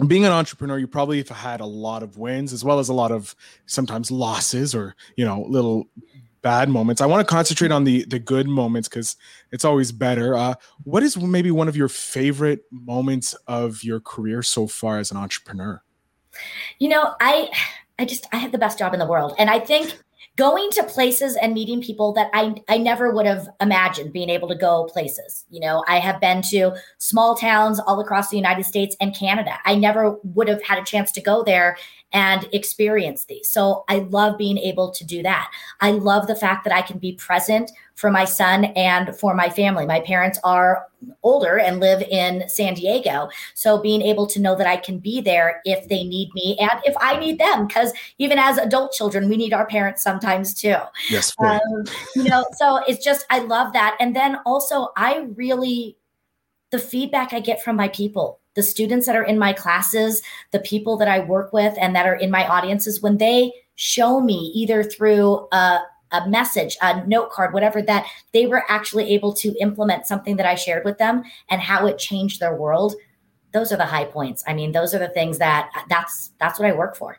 being 0.06 0.25
an 0.25 0.32
entrepreneur, 0.32 0.78
you 0.78 0.87
probably 0.87 1.18
have 1.18 1.28
had 1.28 1.61
a 1.61 1.66
lot 1.66 2.02
of 2.02 2.16
wins 2.16 2.52
as 2.52 2.64
well 2.64 2.78
as 2.78 2.88
a 2.88 2.94
lot 2.94 3.12
of 3.12 3.35
sometimes 3.66 4.11
losses 4.11 4.75
or 4.75 4.94
you 5.16 5.25
know 5.25 5.44
little 5.49 5.88
bad 6.42 6.68
moments. 6.68 7.00
I 7.00 7.06
want 7.06 7.26
to 7.26 7.32
concentrate 7.32 7.71
on 7.71 7.85
the 7.85 8.04
the 8.04 8.18
good 8.18 8.49
moments 8.49 8.88
because 8.88 9.16
it's 9.52 9.64
always 9.64 9.92
better. 9.92 10.37
Uh, 10.37 10.54
what 10.85 11.02
is 11.02 11.16
maybe 11.16 11.50
one 11.50 11.68
of 11.68 11.76
your 11.76 11.88
favorite 11.88 12.64
moments 12.71 13.35
of 13.47 13.85
your 13.85 14.00
career 14.00 14.42
so 14.42 14.66
far 14.66 14.99
as 14.99 15.11
an 15.11 15.16
entrepreneur? 15.16 15.82
You 16.78 16.88
know, 16.88 17.14
I 17.21 17.50
I 17.99 18.04
just 18.04 18.26
I 18.32 18.37
have 18.37 18.52
the 18.52 18.58
best 18.58 18.78
job 18.78 18.92
in 18.92 19.00
the 19.00 19.06
world. 19.06 19.34
And 19.38 19.50
I 19.50 19.58
think 19.58 19.99
going 20.37 20.70
to 20.70 20.82
places 20.84 21.37
and 21.37 21.52
meeting 21.52 21.82
people 21.82 22.12
that 22.14 22.30
I 22.32 22.54
I 22.68 22.78
never 22.78 23.12
would 23.12 23.26
have 23.26 23.49
imagined 23.61 24.12
being 24.12 24.30
able 24.30 24.49
to 24.49 24.54
go 24.54 24.84
places. 24.84 25.44
You 25.50 25.61
know, 25.61 25.84
I 25.87 25.99
have 25.99 26.20
been 26.20 26.42
to 26.50 26.72
small 26.99 27.34
towns 27.37 27.80
all 27.80 28.00
across 28.00 28.30
the 28.30 28.37
United 28.37 28.64
States 28.64 28.96
and 29.00 29.14
Canada. 29.14 29.52
I 29.64 29.75
never 29.75 30.18
would 30.22 30.49
have 30.49 30.62
had 30.62 30.78
a 30.78 30.84
chance 30.84 31.12
to 31.12 31.20
go 31.20 31.42
there 31.44 31.76
and 32.12 32.49
experience 32.52 33.25
these. 33.25 33.50
So 33.50 33.85
I 33.88 33.99
love 33.99 34.38
being 34.38 34.59
able 34.59 34.90
to 34.90 35.04
do 35.04 35.23
that. 35.23 35.50
I 35.81 35.92
love 35.92 36.26
the 36.26 36.37
fact 36.37 36.64
that 36.64 36.75
I 36.75 36.83
can 36.83 36.99
be 36.99 37.12
present 37.12 37.71
for 37.95 38.11
my 38.11 38.25
son 38.25 38.66
and 38.76 39.14
for 39.16 39.35
my 39.35 39.49
family. 39.49 39.87
My 39.87 40.00
parents 40.00 40.38
are 40.45 40.87
older 41.23 41.59
and 41.59 41.81
live 41.81 42.02
in 42.02 42.49
San 42.49 42.75
Diego. 42.75 43.28
So 43.54 43.81
being 43.81 44.02
able 44.02 44.26
to 44.28 44.40
know 44.40 44.54
that 44.57 44.66
I 44.66 44.76
can 44.76 44.99
be 44.99 45.21
there 45.21 45.61
if 45.64 45.88
they 45.88 46.04
need 46.04 46.33
me 46.35 46.57
and 46.61 46.81
if 46.85 46.95
I 47.00 47.19
need 47.19 47.38
them, 47.38 47.66
because 47.66 47.92
even 48.19 48.38
as 48.38 48.59
adult 48.59 48.92
children, 48.92 49.28
we 49.28 49.37
need 49.37 49.52
our 49.52 49.66
parents 49.66 50.02
sometimes 50.02 50.54
too. 50.54 50.76
Yes. 51.11 51.33
Um, 51.38 51.85
you 52.14 52.25
know, 52.25 52.45
so 52.57 52.81
it's 52.87 53.04
just, 53.04 53.26
I 53.31 53.40
love 53.40 53.73
that. 53.73 53.97
And 54.00 54.14
then 54.14 54.38
also, 54.47 54.88
I 54.97 55.26
really, 55.37 55.97
the 56.71 56.78
feedback 56.78 57.33
I 57.33 57.40
get 57.40 57.62
from 57.62 57.76
my 57.76 57.88
people 57.88 58.40
the 58.54 58.62
students 58.62 59.06
that 59.06 59.16
are 59.16 59.25
in 59.25 59.38
my 59.38 59.52
classes, 59.52 60.23
the 60.50 60.61
people 60.61 60.97
that 60.99 61.09
I 61.09 61.21
work 61.21 61.52
with 61.52 61.75
and 61.80 61.94
that 61.97 62.06
are 62.06 62.14
in 62.14 62.30
my 62.30 62.47
audiences, 62.47 63.00
when 63.00 63.18
they 63.18 63.52
show 63.75 64.21
me 64.21 64.52
either 64.54 64.82
through 64.82 65.49
a, 65.52 65.80
a 66.11 66.28
message, 66.28 66.76
a 66.82 67.04
note 67.06 67.30
card, 67.30 67.54
whatever, 67.54 67.80
that 67.82 68.06
they 68.32 68.47
were 68.47 68.64
actually 68.68 69.12
able 69.14 69.32
to 69.35 69.54
implement 69.61 70.06
something 70.06 70.37
that 70.37 70.47
I 70.47 70.54
shared 70.54 70.85
with 70.85 70.99
them 70.99 71.23
and 71.49 71.61
how 71.61 71.87
it 71.87 71.99
changed 71.99 72.40
their 72.40 72.54
world. 72.54 72.94
Those 73.52 73.73
are 73.73 73.76
the 73.76 73.87
high 73.87 74.04
points. 74.04 74.44
I 74.47 74.54
mean, 74.54 74.73
those 74.73 74.94
are 74.94 74.99
the 74.99 75.09
things 75.09 75.38
that 75.38 75.71
that's 75.88 76.30
that's 76.38 76.59
what 76.59 76.68
I 76.68 76.73
work 76.73 76.97
for. 76.97 77.18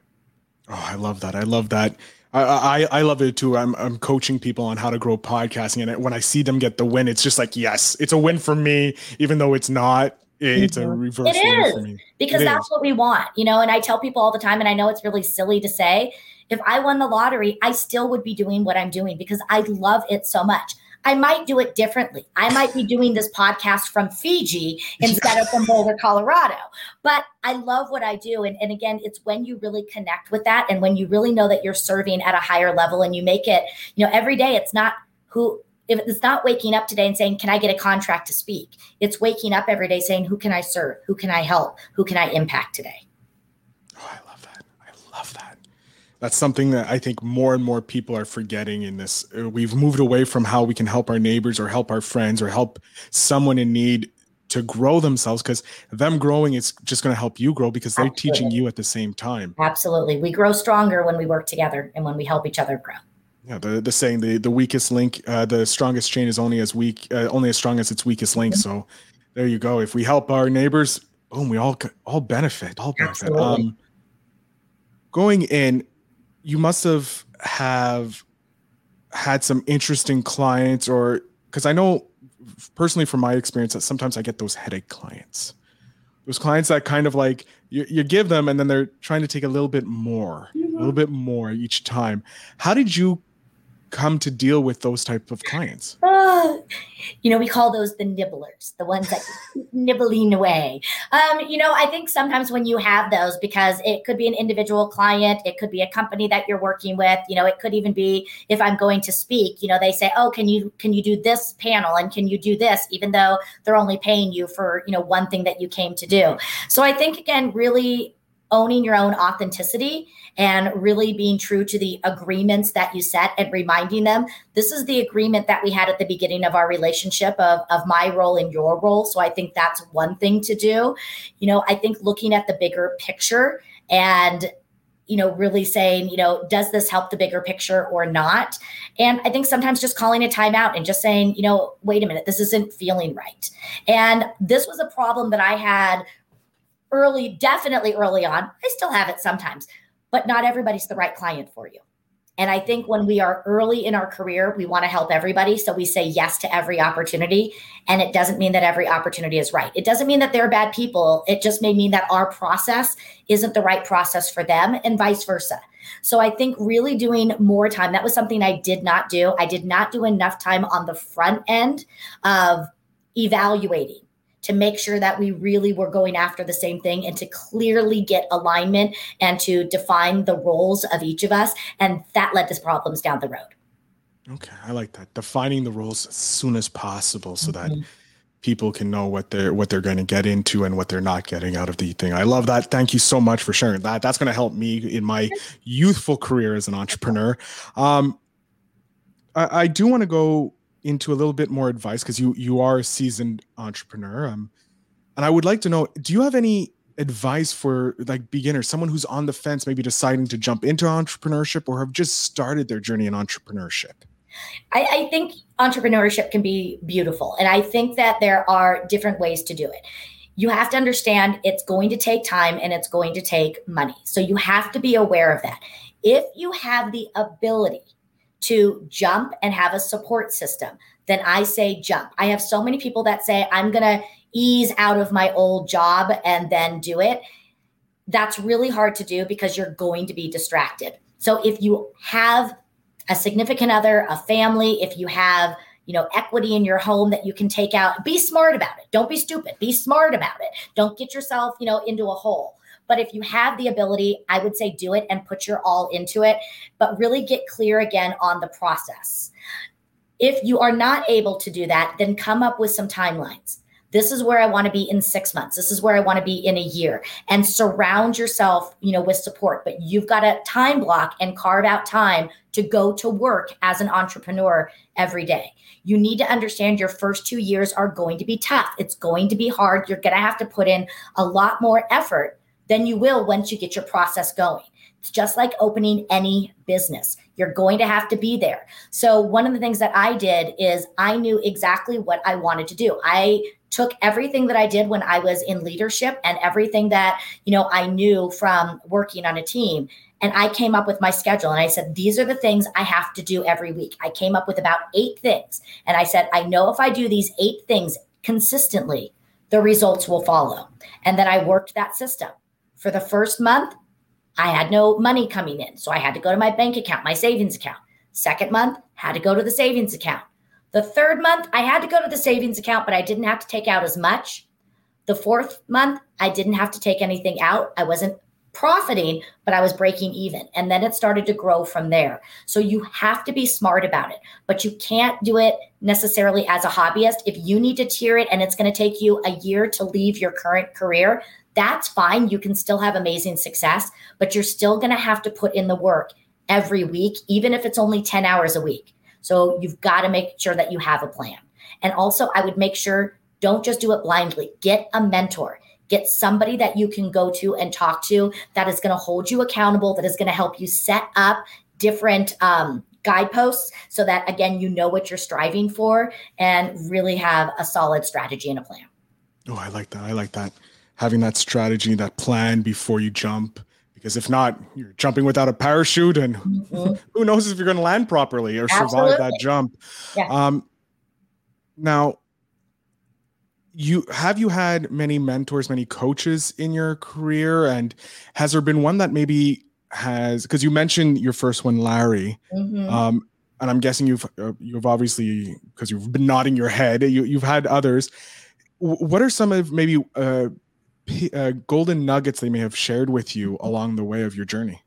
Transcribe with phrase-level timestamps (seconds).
[0.67, 1.35] Oh, I love that.
[1.35, 1.95] I love that.
[2.33, 3.55] I, I, I love it too.
[3.55, 6.77] I'm I'm coaching people on how to grow podcasting, and when I see them get
[6.77, 10.17] the win, it's just like yes, it's a win for me, even though it's not
[10.39, 10.99] it's a mm-hmm.
[10.99, 11.35] reverse.
[11.35, 12.71] It is because it that's is.
[12.71, 13.61] what we want, you know.
[13.61, 16.13] And I tell people all the time, and I know it's really silly to say,
[16.49, 19.61] if I won the lottery, I still would be doing what I'm doing because I
[19.61, 20.73] love it so much.
[21.05, 22.25] I might do it differently.
[22.35, 26.55] I might be doing this podcast from Fiji instead of from Boulder, Colorado.
[27.01, 28.43] But I love what I do.
[28.43, 31.47] And, and again, it's when you really connect with that and when you really know
[31.49, 33.63] that you're serving at a higher level and you make it,
[33.95, 34.93] you know, every day it's not
[35.27, 38.33] who if it's not waking up today and saying, Can I get a contract to
[38.33, 38.69] speak?
[38.99, 40.97] It's waking up every day saying, Who can I serve?
[41.07, 41.77] Who can I help?
[41.93, 43.07] Who can I impact today?
[43.97, 44.63] Oh, I love that.
[44.81, 45.57] I love that.
[46.19, 49.25] That's something that I think more and more people are forgetting in this.
[49.33, 52.47] We've moved away from how we can help our neighbors or help our friends or
[52.47, 54.09] help someone in need
[54.49, 58.05] to grow themselves because them growing is just going to help you grow because they're
[58.05, 58.39] Absolutely.
[58.39, 59.55] teaching you at the same time.
[59.59, 60.17] Absolutely.
[60.17, 62.95] We grow stronger when we work together and when we help each other grow.
[63.45, 66.73] Yeah, the the saying the the weakest link, uh, the strongest chain is only as
[66.73, 68.55] weak, uh, only as strong as its weakest link.
[68.55, 68.87] So,
[69.33, 69.79] there you go.
[69.79, 73.27] If we help our neighbors, boom, we all all benefit, all benefit.
[73.29, 73.65] Absolutely.
[73.65, 73.77] Um,
[75.11, 75.85] going in,
[76.43, 78.23] you must have have
[79.11, 82.07] had some interesting clients or because I know
[82.75, 85.53] personally from my experience that sometimes I get those headache clients.
[86.25, 89.27] Those clients that kind of like you, you give them and then they're trying to
[89.27, 90.75] take a little bit more, mm-hmm.
[90.75, 92.23] a little bit more each time.
[92.57, 93.21] How did you
[93.93, 95.97] come to deal with those type of clients?
[96.03, 96.57] Uh,
[97.21, 99.21] you know, we call those the nibblers, the ones that
[99.71, 100.81] nibbling away.
[101.11, 104.33] Um, you know, I think sometimes when you have those, because it could be an
[104.33, 107.73] individual client, it could be a company that you're working with, you know, it could
[107.73, 110.91] even be if I'm going to speak, you know, they say, oh, can you can
[110.93, 114.47] you do this panel and can you do this, even though they're only paying you
[114.47, 116.35] for you know one thing that you came to do.
[116.67, 118.15] So I think again, really
[118.53, 120.07] owning your own authenticity
[120.37, 124.85] and really being true to the agreements that you set and reminding them this is
[124.85, 128.37] the agreement that we had at the beginning of our relationship of, of my role
[128.37, 129.05] and your role.
[129.05, 130.95] So I think that's one thing to do.
[131.39, 134.51] You know, I think looking at the bigger picture and
[135.07, 138.57] you know, really saying, you know, does this help the bigger picture or not?
[138.97, 142.07] And I think sometimes just calling a timeout and just saying, you know, wait a
[142.07, 143.49] minute, this isn't feeling right.
[143.85, 146.03] And this was a problem that I had
[146.93, 148.43] early, definitely early on.
[148.43, 149.67] I still have it sometimes,
[150.11, 151.79] but not everybody's the right client for you.
[152.37, 155.55] And I think when we are early in our career, we want to help everybody.
[155.55, 157.53] So we say yes to every opportunity.
[157.87, 159.71] And it doesn't mean that every opportunity is right.
[159.75, 161.23] It doesn't mean that they're bad people.
[161.27, 162.95] It just may mean that our process
[163.27, 165.61] isn't the right process for them and vice versa.
[166.01, 169.35] So I think really doing more time, that was something I did not do.
[169.37, 171.85] I did not do enough time on the front end
[172.23, 172.65] of
[173.15, 174.01] evaluating
[174.43, 178.01] to make sure that we really were going after the same thing and to clearly
[178.01, 181.53] get alignment and to define the roles of each of us.
[181.79, 183.39] And that led to problems down the road.
[184.31, 185.13] Okay, I like that.
[185.13, 187.79] Defining the roles as soon as possible so mm-hmm.
[187.79, 187.85] that
[188.41, 191.25] people can know what they're what they're going to get into and what they're not
[191.27, 192.13] getting out of the thing.
[192.13, 192.71] I love that.
[192.71, 194.01] Thank you so much for sharing that.
[194.01, 195.29] That's going to help me in my
[195.63, 197.37] youthful career as an entrepreneur.
[197.75, 198.19] Um,
[199.35, 202.59] I, I do want to go into a little bit more advice because you you
[202.59, 204.27] are a seasoned entrepreneur.
[204.27, 204.51] Um,
[205.15, 208.89] and I would like to know, do you have any advice for like beginners, someone
[208.89, 212.79] who's on the fence, maybe deciding to jump into entrepreneurship or have just started their
[212.79, 213.93] journey in entrepreneurship?
[214.71, 217.35] I, I, think entrepreneurship can be beautiful.
[217.39, 219.85] And I think that there are different ways to do it.
[220.35, 223.95] You have to understand it's going to take time and it's going to take money.
[224.03, 225.59] So you have to be aware of that.
[226.01, 227.92] If you have the ability
[228.43, 230.77] to jump and have a support system,
[231.07, 232.11] then I say jump.
[232.17, 235.67] I have so many people that say, I'm going to ease out of my old
[235.67, 237.21] job and then do it.
[238.07, 240.93] That's really hard to do because you're going to be distracted.
[241.17, 242.55] So if you have
[243.09, 247.25] a significant other, a family, if you have you know equity in your home that
[247.25, 250.49] you can take out be smart about it don't be stupid be smart about it
[250.75, 254.39] don't get yourself you know into a hole but if you have the ability, I
[254.39, 256.37] would say do it and put your all into it,
[256.77, 259.31] but really get clear again on the process.
[260.19, 263.59] If you are not able to do that, then come up with some timelines.
[263.91, 265.55] This is where I want to be in 6 months.
[265.55, 269.01] This is where I want to be in a year and surround yourself, you know,
[269.01, 273.07] with support, but you've got a time block and carve out time to go to
[273.07, 275.53] work as an entrepreneur every day.
[275.83, 278.73] You need to understand your first 2 years are going to be tough.
[278.79, 279.87] It's going to be hard.
[279.87, 283.51] You're going to have to put in a lot more effort than you will once
[283.51, 284.63] you get your process going.
[284.99, 287.17] It's just like opening any business.
[287.35, 288.65] You're going to have to be there.
[288.89, 292.67] So, one of the things that I did is I knew exactly what I wanted
[292.69, 293.01] to do.
[293.03, 297.51] I took everything that I did when I was in leadership and everything that, you
[297.51, 299.89] know, I knew from working on a team
[300.21, 302.83] and I came up with my schedule and I said, these are the things I
[302.83, 303.97] have to do every week.
[303.99, 305.61] I came up with about eight things.
[305.87, 309.11] And I said, I know if I do these eight things consistently,
[309.49, 310.69] the results will follow.
[311.03, 312.29] And then I worked that system.
[312.83, 313.75] For the first month,
[314.37, 315.77] I had no money coming in.
[315.77, 317.77] So I had to go to my bank account, my savings account.
[318.11, 320.21] Second month, had to go to the savings account.
[320.73, 323.39] The third month, I had to go to the savings account, but I didn't have
[323.39, 324.49] to take out as much.
[325.05, 327.71] The fourth month, I didn't have to take anything out.
[327.77, 328.17] I wasn't
[328.51, 330.49] profiting, but I was breaking even.
[330.53, 332.21] And then it started to grow from there.
[332.47, 336.65] So you have to be smart about it, but you can't do it necessarily as
[336.65, 337.23] a hobbyist.
[337.25, 339.85] If you need to tier it and it's going to take you a year to
[339.85, 341.23] leave your current career,
[341.55, 342.29] that's fine.
[342.29, 345.67] You can still have amazing success, but you're still going to have to put in
[345.67, 346.11] the work
[346.49, 348.93] every week, even if it's only 10 hours a week.
[349.21, 351.37] So you've got to make sure that you have a plan.
[351.81, 354.51] And also, I would make sure don't just do it blindly.
[354.61, 355.59] Get a mentor.
[355.89, 359.29] Get somebody that you can go to and talk to that is going to hold
[359.29, 361.43] you accountable, that is going to help you set up
[361.77, 367.51] different um, guideposts so that, again, you know what you're striving for and really have
[367.59, 368.85] a solid strategy and a plan.
[369.49, 370.03] Oh, I like that.
[370.03, 370.53] I like that
[371.03, 373.59] having that strategy, that plan before you jump,
[373.93, 376.93] because if not, you're jumping without a parachute, and mm-hmm.
[377.13, 378.89] who knows if you're going to land properly or Absolutely.
[378.89, 379.77] survive that jump.
[380.15, 380.27] Yeah.
[380.29, 380.67] Um,
[381.75, 382.19] now,
[383.73, 387.93] you have you had many mentors, many coaches in your career, and
[388.35, 392.89] has there been one that maybe has because you mentioned your first one, Larry, mm-hmm.
[392.89, 393.27] um,
[393.59, 397.43] and I'm guessing you've uh, you've obviously because you've been nodding your head, you you've
[397.43, 398.11] had others.
[398.79, 400.49] What are some of maybe uh,
[401.33, 404.81] uh, golden nuggets they may have shared with you along the way of your journey?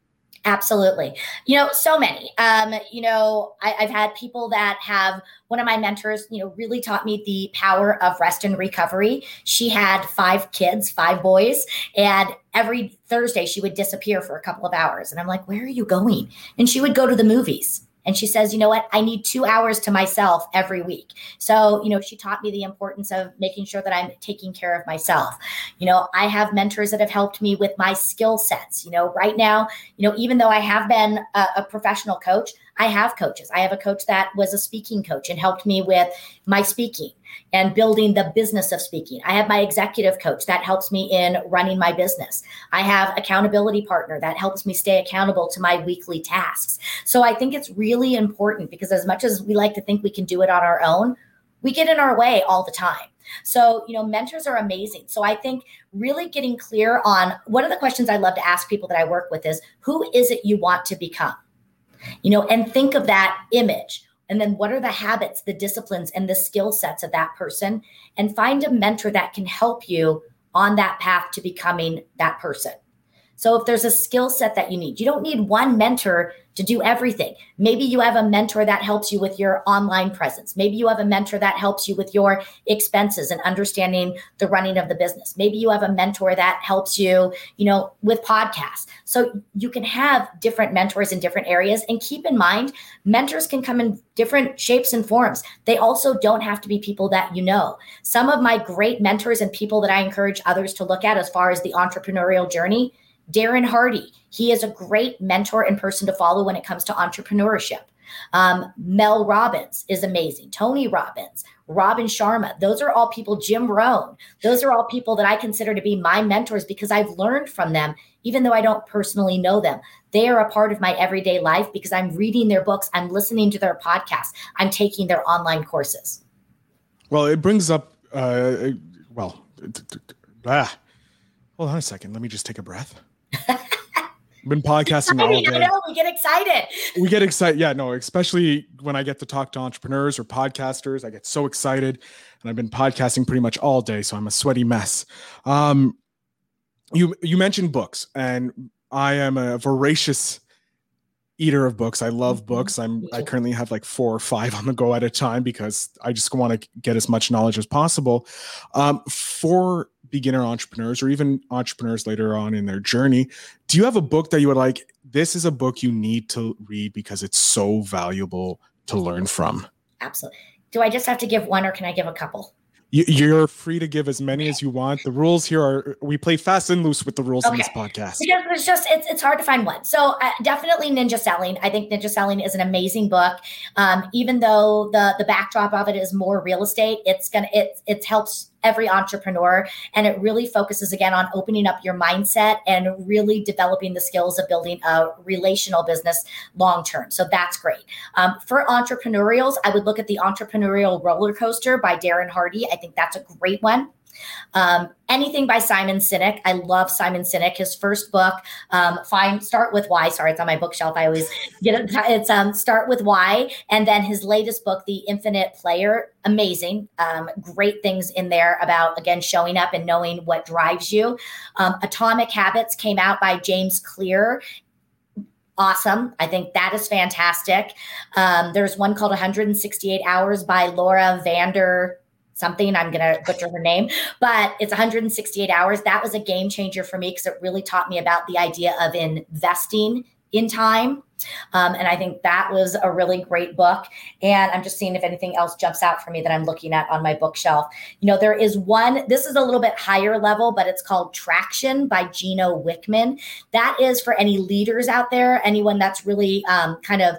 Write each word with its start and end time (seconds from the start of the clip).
Absolutely. 0.46 1.12
You 1.44 1.56
know, 1.56 1.70
so 1.72 1.98
many. 1.98 2.32
Um, 2.38 2.74
you 2.92 3.02
know, 3.02 3.54
I, 3.62 3.70
have 3.70 3.90
had 3.90 4.14
people 4.14 4.48
that 4.50 4.78
have 4.80 5.20
one 5.48 5.58
of 5.58 5.66
my 5.66 5.76
mentors, 5.76 6.24
you 6.30 6.38
know, 6.38 6.54
really 6.56 6.80
taught 6.80 7.04
me 7.04 7.20
the 7.26 7.50
power 7.52 8.00
of 8.00 8.18
rest 8.20 8.44
and 8.44 8.56
recovery. 8.56 9.24
She 9.42 9.68
had 9.68 10.02
five 10.04 10.52
kids, 10.52 10.88
five 10.88 11.20
boys, 11.20 11.66
and 11.96 12.28
every 12.54 12.96
Thursday 13.08 13.44
she 13.44 13.60
would 13.60 13.74
disappear 13.74 14.22
for 14.22 14.36
a 14.36 14.40
couple 14.40 14.64
of 14.64 14.72
hours. 14.72 15.10
And 15.10 15.20
I'm 15.20 15.26
like, 15.26 15.48
where 15.48 15.64
are 15.64 15.66
you 15.66 15.84
going? 15.84 16.30
And 16.56 16.68
she 16.68 16.80
would 16.80 16.94
go 16.94 17.08
to 17.08 17.16
the 17.16 17.24
movies. 17.24 17.82
And 18.06 18.16
she 18.16 18.26
says, 18.26 18.52
you 18.52 18.58
know 18.58 18.68
what? 18.68 18.88
I 18.92 19.00
need 19.00 19.24
two 19.24 19.44
hours 19.44 19.80
to 19.80 19.90
myself 19.90 20.46
every 20.54 20.82
week. 20.82 21.10
So, 21.38 21.82
you 21.82 21.90
know, 21.90 22.00
she 22.00 22.16
taught 22.16 22.42
me 22.42 22.50
the 22.50 22.62
importance 22.62 23.10
of 23.10 23.32
making 23.38 23.66
sure 23.66 23.82
that 23.82 23.94
I'm 23.94 24.12
taking 24.20 24.52
care 24.52 24.78
of 24.78 24.86
myself. 24.86 25.34
You 25.78 25.86
know, 25.86 26.08
I 26.14 26.26
have 26.28 26.54
mentors 26.54 26.92
that 26.92 27.00
have 27.00 27.10
helped 27.10 27.42
me 27.42 27.56
with 27.56 27.72
my 27.76 27.92
skill 27.92 28.38
sets. 28.38 28.84
You 28.84 28.92
know, 28.92 29.12
right 29.12 29.36
now, 29.36 29.68
you 29.96 30.08
know, 30.08 30.14
even 30.16 30.38
though 30.38 30.48
I 30.48 30.60
have 30.60 30.88
been 30.88 31.18
a, 31.34 31.46
a 31.56 31.66
professional 31.68 32.16
coach, 32.16 32.50
I 32.78 32.86
have 32.86 33.16
coaches. 33.16 33.50
I 33.54 33.60
have 33.60 33.72
a 33.72 33.76
coach 33.76 34.04
that 34.06 34.30
was 34.36 34.52
a 34.52 34.58
speaking 34.58 35.02
coach 35.02 35.30
and 35.30 35.38
helped 35.38 35.64
me 35.64 35.82
with 35.82 36.08
my 36.44 36.62
speaking 36.62 37.10
and 37.52 37.74
building 37.74 38.14
the 38.14 38.32
business 38.34 38.70
of 38.72 38.80
speaking. 38.80 39.20
I 39.24 39.32
have 39.32 39.48
my 39.48 39.60
executive 39.60 40.18
coach 40.18 40.46
that 40.46 40.62
helps 40.62 40.92
me 40.92 41.10
in 41.10 41.38
running 41.46 41.78
my 41.78 41.92
business. 41.92 42.42
I 42.72 42.82
have 42.82 43.16
accountability 43.16 43.82
partner 43.82 44.20
that 44.20 44.36
helps 44.36 44.66
me 44.66 44.74
stay 44.74 45.00
accountable 45.00 45.48
to 45.48 45.60
my 45.60 45.78
weekly 45.78 46.20
tasks. 46.20 46.78
So 47.04 47.22
I 47.22 47.34
think 47.34 47.54
it's 47.54 47.70
really 47.70 48.14
important 48.14 48.70
because 48.70 48.92
as 48.92 49.06
much 49.06 49.24
as 49.24 49.42
we 49.42 49.54
like 49.54 49.74
to 49.74 49.80
think 49.80 50.02
we 50.02 50.10
can 50.10 50.24
do 50.24 50.42
it 50.42 50.50
on 50.50 50.62
our 50.62 50.82
own, 50.82 51.16
we 51.62 51.72
get 51.72 51.88
in 51.88 51.98
our 51.98 52.18
way 52.18 52.42
all 52.42 52.62
the 52.62 52.72
time. 52.72 53.08
So, 53.42 53.84
you 53.88 53.94
know, 53.94 54.04
mentors 54.04 54.46
are 54.46 54.58
amazing. 54.58 55.04
So 55.06 55.24
I 55.24 55.34
think 55.34 55.64
really 55.92 56.28
getting 56.28 56.56
clear 56.56 57.00
on 57.04 57.32
one 57.46 57.64
of 57.64 57.70
the 57.70 57.76
questions 57.76 58.08
I 58.08 58.18
love 58.18 58.34
to 58.36 58.46
ask 58.46 58.68
people 58.68 58.88
that 58.88 58.98
I 58.98 59.04
work 59.04 59.30
with 59.30 59.44
is 59.46 59.60
who 59.80 60.08
is 60.12 60.30
it 60.30 60.44
you 60.44 60.58
want 60.58 60.84
to 60.86 60.96
become? 60.96 61.34
You 62.22 62.30
know, 62.30 62.46
and 62.46 62.72
think 62.72 62.94
of 62.94 63.06
that 63.06 63.36
image. 63.52 64.02
And 64.28 64.40
then 64.40 64.56
what 64.56 64.72
are 64.72 64.80
the 64.80 64.88
habits, 64.88 65.42
the 65.42 65.52
disciplines, 65.52 66.10
and 66.10 66.28
the 66.28 66.34
skill 66.34 66.72
sets 66.72 67.02
of 67.02 67.12
that 67.12 67.34
person? 67.36 67.82
And 68.16 68.34
find 68.34 68.64
a 68.64 68.70
mentor 68.70 69.10
that 69.10 69.34
can 69.34 69.46
help 69.46 69.88
you 69.88 70.22
on 70.54 70.76
that 70.76 70.98
path 71.00 71.30
to 71.32 71.40
becoming 71.40 72.02
that 72.18 72.38
person. 72.40 72.72
So 73.36 73.54
if 73.58 73.66
there's 73.66 73.84
a 73.84 73.90
skill 73.90 74.30
set 74.30 74.54
that 74.54 74.72
you 74.72 74.78
need, 74.78 74.98
you 74.98 75.06
don't 75.06 75.22
need 75.22 75.40
one 75.40 75.78
mentor 75.78 76.32
to 76.56 76.62
do 76.62 76.82
everything. 76.82 77.34
Maybe 77.58 77.84
you 77.84 78.00
have 78.00 78.16
a 78.16 78.28
mentor 78.28 78.64
that 78.64 78.82
helps 78.82 79.12
you 79.12 79.20
with 79.20 79.38
your 79.38 79.62
online 79.66 80.10
presence. 80.10 80.56
Maybe 80.56 80.76
you 80.76 80.88
have 80.88 80.98
a 80.98 81.04
mentor 81.04 81.38
that 81.38 81.56
helps 81.56 81.86
you 81.86 81.94
with 81.94 82.14
your 82.14 82.42
expenses 82.66 83.30
and 83.30 83.40
understanding 83.42 84.16
the 84.38 84.48
running 84.48 84.78
of 84.78 84.88
the 84.88 84.94
business. 84.94 85.36
Maybe 85.36 85.58
you 85.58 85.68
have 85.68 85.82
a 85.82 85.92
mentor 85.92 86.34
that 86.34 86.60
helps 86.62 86.98
you, 86.98 87.32
you 87.56 87.66
know, 87.66 87.92
with 88.02 88.22
podcasts. 88.22 88.86
So 89.04 89.42
you 89.54 89.68
can 89.68 89.84
have 89.84 90.28
different 90.40 90.72
mentors 90.72 91.12
in 91.12 91.20
different 91.20 91.46
areas 91.46 91.84
and 91.90 92.00
keep 92.00 92.24
in 92.24 92.38
mind 92.38 92.72
mentors 93.04 93.46
can 93.46 93.60
come 93.62 93.80
in 93.80 94.00
different 94.14 94.58
shapes 94.58 94.94
and 94.94 95.06
forms. 95.06 95.42
They 95.66 95.76
also 95.76 96.18
don't 96.18 96.40
have 96.40 96.62
to 96.62 96.68
be 96.68 96.78
people 96.78 97.10
that 97.10 97.36
you 97.36 97.42
know. 97.42 97.76
Some 98.02 98.30
of 98.30 98.40
my 98.40 98.56
great 98.56 99.02
mentors 99.02 99.42
and 99.42 99.52
people 99.52 99.82
that 99.82 99.90
I 99.90 100.00
encourage 100.00 100.40
others 100.46 100.72
to 100.74 100.84
look 100.84 101.04
at 101.04 101.18
as 101.18 101.28
far 101.28 101.50
as 101.50 101.62
the 101.62 101.72
entrepreneurial 101.72 102.50
journey 102.50 102.94
Darren 103.30 103.64
Hardy, 103.64 104.12
he 104.30 104.52
is 104.52 104.62
a 104.62 104.68
great 104.68 105.20
mentor 105.20 105.62
and 105.62 105.78
person 105.78 106.06
to 106.06 106.12
follow 106.12 106.44
when 106.44 106.56
it 106.56 106.64
comes 106.64 106.84
to 106.84 106.92
entrepreneurship. 106.92 107.80
Um, 108.32 108.72
Mel 108.76 109.24
Robbins 109.24 109.84
is 109.88 110.04
amazing. 110.04 110.50
Tony 110.50 110.88
Robbins, 110.88 111.44
Robin 111.66 112.06
Sharma, 112.06 112.58
those 112.60 112.80
are 112.80 112.92
all 112.92 113.08
people, 113.08 113.36
Jim 113.36 113.70
Rohn, 113.70 114.16
those 114.42 114.62
are 114.62 114.70
all 114.70 114.84
people 114.84 115.16
that 115.16 115.26
I 115.26 115.36
consider 115.36 115.74
to 115.74 115.82
be 115.82 115.96
my 115.96 116.22
mentors 116.22 116.64
because 116.64 116.90
I've 116.92 117.10
learned 117.10 117.48
from 117.48 117.72
them, 117.72 117.94
even 118.22 118.42
though 118.42 118.52
I 118.52 118.60
don't 118.60 118.86
personally 118.86 119.38
know 119.38 119.60
them. 119.60 119.80
They 120.12 120.28
are 120.28 120.38
a 120.38 120.50
part 120.50 120.70
of 120.70 120.80
my 120.80 120.92
everyday 120.94 121.40
life 121.40 121.72
because 121.72 121.92
I'm 121.92 122.14
reading 122.14 122.46
their 122.46 122.62
books, 122.62 122.88
I'm 122.94 123.10
listening 123.10 123.50
to 123.50 123.58
their 123.58 123.80
podcasts, 123.82 124.32
I'm 124.56 124.70
taking 124.70 125.08
their 125.08 125.28
online 125.28 125.64
courses. 125.64 126.24
Well, 127.10 127.26
it 127.26 127.42
brings 127.42 127.70
up, 127.70 127.96
uh, 128.12 128.70
well, 129.14 129.44
ah, 130.46 130.78
hold 131.56 131.70
on 131.70 131.78
a 131.78 131.82
second. 131.82 132.12
Let 132.12 132.22
me 132.22 132.28
just 132.28 132.46
take 132.46 132.58
a 132.58 132.62
breath 132.62 133.00
been 134.48 134.62
podcasting 134.62 135.20
all 135.20 135.28
day. 135.28 135.58
Know, 135.58 135.80
we 135.88 135.94
get 135.94 136.06
excited. 136.06 136.68
We 137.00 137.08
get 137.08 137.22
excited. 137.22 137.58
Yeah, 137.58 137.72
no, 137.72 137.92
especially 137.92 138.66
when 138.80 138.96
I 138.96 139.02
get 139.02 139.18
to 139.20 139.26
talk 139.26 139.52
to 139.52 139.58
entrepreneurs 139.58 140.18
or 140.18 140.24
podcasters, 140.24 141.04
I 141.04 141.10
get 141.10 141.26
so 141.26 141.46
excited. 141.46 141.98
And 142.42 142.50
I've 142.50 142.56
been 142.56 142.68
podcasting 142.68 143.26
pretty 143.26 143.40
much 143.40 143.58
all 143.58 143.80
day, 143.80 144.02
so 144.02 144.16
I'm 144.16 144.26
a 144.26 144.30
sweaty 144.30 144.64
mess. 144.64 145.04
Um, 145.44 145.96
you 146.92 147.14
you 147.22 147.36
mentioned 147.36 147.72
books, 147.72 148.06
and 148.14 148.70
I 148.90 149.14
am 149.14 149.36
a 149.36 149.58
voracious 149.58 150.40
eater 151.38 151.66
of 151.66 151.76
books. 151.76 152.02
I 152.02 152.08
love 152.08 152.38
mm-hmm. 152.38 152.54
books. 152.54 152.78
I'm 152.78 153.08
I 153.12 153.22
currently 153.22 153.52
have 153.52 153.70
like 153.70 153.84
four 153.84 154.14
or 154.14 154.20
five 154.20 154.54
on 154.54 154.66
the 154.66 154.72
go 154.72 154.94
at 154.94 155.02
a 155.02 155.10
time 155.10 155.42
because 155.42 155.90
I 156.02 156.12
just 156.12 156.32
want 156.34 156.60
to 156.60 156.68
get 156.80 156.96
as 156.96 157.08
much 157.08 157.30
knowledge 157.30 157.58
as 157.58 157.66
possible. 157.66 158.26
Um, 158.74 159.02
for 159.08 159.88
beginner 160.10 160.42
entrepreneurs 160.42 161.02
or 161.02 161.08
even 161.08 161.40
entrepreneurs 161.50 162.06
later 162.06 162.36
on 162.36 162.54
in 162.54 162.66
their 162.66 162.80
journey, 162.80 163.28
do 163.68 163.78
you 163.78 163.84
have 163.84 163.96
a 163.96 164.02
book 164.02 164.30
that 164.30 164.40
you 164.40 164.48
would 164.48 164.56
like? 164.56 164.92
This 165.04 165.36
is 165.36 165.44
a 165.44 165.50
book 165.50 165.82
you 165.82 165.92
need 165.92 166.28
to 166.30 166.56
read 166.66 166.92
because 166.92 167.22
it's 167.22 167.38
so 167.38 167.82
valuable 167.82 168.60
to 168.86 168.98
learn 168.98 169.26
from. 169.26 169.66
Absolutely. 170.00 170.38
Do 170.70 170.82
I 170.82 170.90
just 170.90 171.06
have 171.06 171.18
to 171.18 171.26
give 171.26 171.46
one 171.46 171.64
or 171.64 171.72
can 171.72 171.86
I 171.86 171.92
give 171.92 172.06
a 172.06 172.12
couple? 172.12 172.54
you're 172.90 173.46
free 173.46 173.78
to 173.78 173.88
give 173.88 174.08
as 174.08 174.20
many 174.20 174.48
as 174.48 174.62
you 174.62 174.70
want. 174.70 175.02
The 175.02 175.10
rules 175.10 175.44
here 175.44 175.60
are 175.60 175.98
we 176.00 176.16
play 176.16 176.36
fast 176.36 176.70
and 176.70 176.82
loose 176.84 177.04
with 177.04 177.16
the 177.16 177.22
rules 177.22 177.44
okay. 177.44 177.54
in 177.54 177.58
this 177.58 177.68
podcast. 177.68 178.18
Because 178.20 178.44
it's 178.50 178.66
just 178.66 178.86
it's 178.90 179.06
it's 179.08 179.22
hard 179.22 179.38
to 179.38 179.44
find 179.44 179.66
one. 179.66 179.84
So 179.84 180.14
uh, 180.22 180.30
definitely 180.42 180.90
Ninja 180.90 181.18
Selling. 181.18 181.58
I 181.62 181.70
think 181.70 181.90
Ninja 181.90 182.08
Selling 182.08 182.40
is 182.40 182.54
an 182.54 182.60
amazing 182.60 183.08
book. 183.08 183.38
Um, 183.76 184.04
even 184.14 184.40
though 184.40 184.90
the 184.92 185.14
the 185.18 185.24
backdrop 185.24 185.72
of 185.72 185.88
it 185.88 185.96
is 185.96 186.12
more 186.14 186.40
real 186.40 186.62
estate, 186.62 186.98
it's 187.04 187.28
gonna 187.28 187.48
it 187.52 187.80
it 187.86 188.04
helps 188.04 188.50
every 188.66 188.88
entrepreneur. 188.88 189.66
And 189.94 190.06
it 190.06 190.20
really 190.20 190.46
focuses 190.46 190.92
again 190.92 191.14
on 191.14 191.28
opening 191.32 191.66
up 191.66 191.82
your 191.84 191.94
mindset 191.94 192.58
and 192.66 192.88
really 193.06 193.42
developing 193.42 193.94
the 193.94 194.00
skills 194.00 194.38
of 194.38 194.48
building 194.48 194.80
a 194.84 195.10
relational 195.24 195.82
business 195.84 196.24
long 196.56 196.84
term. 196.84 197.10
So 197.10 197.26
that's 197.30 197.56
great. 197.56 197.84
Um, 198.16 198.34
for 198.46 198.66
entrepreneurials, 198.68 199.54
I 199.64 199.70
would 199.70 199.84
look 199.84 199.98
at 199.98 200.08
the 200.08 200.18
Entrepreneurial 200.22 201.02
Roller 201.02 201.32
Coaster 201.32 201.78
by 201.78 201.96
Darren 201.96 202.28
Hardy. 202.28 202.66
I 202.72 202.76
think 202.76 202.96
that's 202.96 203.16
a 203.16 203.24
great 203.38 203.62
one. 203.62 203.90
Um, 204.54 204.88
anything 205.08 205.46
by 205.46 205.58
Simon 205.58 205.98
Sinek. 205.98 206.40
I 206.44 206.52
love 206.52 206.90
Simon 206.90 207.22
Sinek. 207.22 207.56
His 207.56 207.74
first 207.74 208.10
book, 208.10 208.34
um, 208.70 208.98
Find 209.08 209.44
Start 209.44 209.72
with 209.72 209.86
Why. 209.88 210.08
Sorry, 210.08 210.30
it's 210.30 210.40
on 210.40 210.46
my 210.46 210.56
bookshelf. 210.56 210.96
I 210.96 211.06
always 211.06 211.28
get 211.62 211.80
it. 211.80 211.90
It's 212.08 212.30
um, 212.30 212.54
Start 212.54 212.88
with 212.88 213.02
Why, 213.02 213.50
and 213.70 213.86
then 213.86 214.02
his 214.02 214.22
latest 214.22 214.64
book, 214.64 214.84
The 214.86 214.98
Infinite 215.08 215.54
Player. 215.54 216.12
Amazing, 216.24 216.88
um, 216.98 217.30
great 217.40 217.82
things 217.82 218.10
in 218.10 218.28
there 218.28 218.58
about 218.62 218.98
again 218.98 219.20
showing 219.20 219.56
up 219.56 219.72
and 219.72 219.86
knowing 219.86 220.18
what 220.24 220.46
drives 220.46 220.92
you. 220.92 221.18
Um, 221.56 221.74
Atomic 221.82 222.30
Habits 222.30 222.74
came 222.74 222.98
out 222.98 223.20
by 223.20 223.38
James 223.38 223.80
Clear, 223.80 224.42
awesome. 225.58 226.14
I 226.18 226.26
think 226.26 226.54
that 226.54 226.72
is 226.74 226.88
fantastic. 226.88 227.74
Um, 228.16 228.52
there's 228.52 228.76
one 228.76 228.94
called 228.94 229.10
168 229.10 230.00
Hours 230.06 230.44
by 230.44 230.66
Laura 230.66 231.20
Vander 231.24 231.98
something. 232.36 232.76
I'm 232.76 232.92
going 232.92 233.00
to 233.00 233.20
butcher 233.26 233.48
her 233.48 233.58
name, 233.58 233.88
but 234.20 234.54
it's 234.60 234.70
168 234.70 235.50
hours. 235.50 235.82
That 235.82 236.02
was 236.02 236.14
a 236.14 236.20
game 236.20 236.48
changer 236.48 236.84
for 236.84 236.98
me 236.98 237.10
because 237.10 237.26
it 237.26 237.38
really 237.40 237.62
taught 237.62 237.88
me 237.88 237.98
about 237.98 238.26
the 238.28 238.38
idea 238.38 238.74
of 238.80 238.94
investing 238.94 240.04
in 240.32 240.48
time. 240.48 241.02
Um, 241.54 241.74
and 241.74 241.88
I 241.88 241.96
think 241.96 242.20
that 242.22 242.50
was 242.52 242.76
a 242.82 242.92
really 242.92 243.22
great 243.22 243.56
book. 243.56 243.86
And 244.20 244.52
I'm 244.52 244.62
just 244.62 244.78
seeing 244.78 244.94
if 244.94 245.02
anything 245.02 245.34
else 245.34 245.54
jumps 245.56 245.82
out 245.82 246.02
for 246.02 246.10
me 246.10 246.20
that 246.20 246.30
I'm 246.30 246.44
looking 246.44 246.74
at 246.74 246.88
on 246.90 247.02
my 247.02 247.14
bookshelf. 247.14 247.66
You 248.00 248.06
know, 248.06 248.18
there 248.18 248.34
is 248.34 248.58
one, 248.58 249.08
this 249.08 249.24
is 249.24 249.34
a 249.34 249.40
little 249.40 249.60
bit 249.60 249.78
higher 249.78 250.18
level, 250.20 250.52
but 250.52 250.66
it's 250.66 250.82
called 250.82 251.14
Traction 251.14 251.88
by 251.88 252.04
Gino 252.08 252.62
Wickman. 252.62 253.18
That 253.52 253.78
is 253.80 254.02
for 254.02 254.12
any 254.14 254.36
leaders 254.36 254.88
out 254.88 255.10
there, 255.10 255.40
anyone 255.42 255.78
that's 255.78 256.04
really 256.04 256.44
um, 256.46 256.76
kind 256.82 257.00
of 257.00 257.16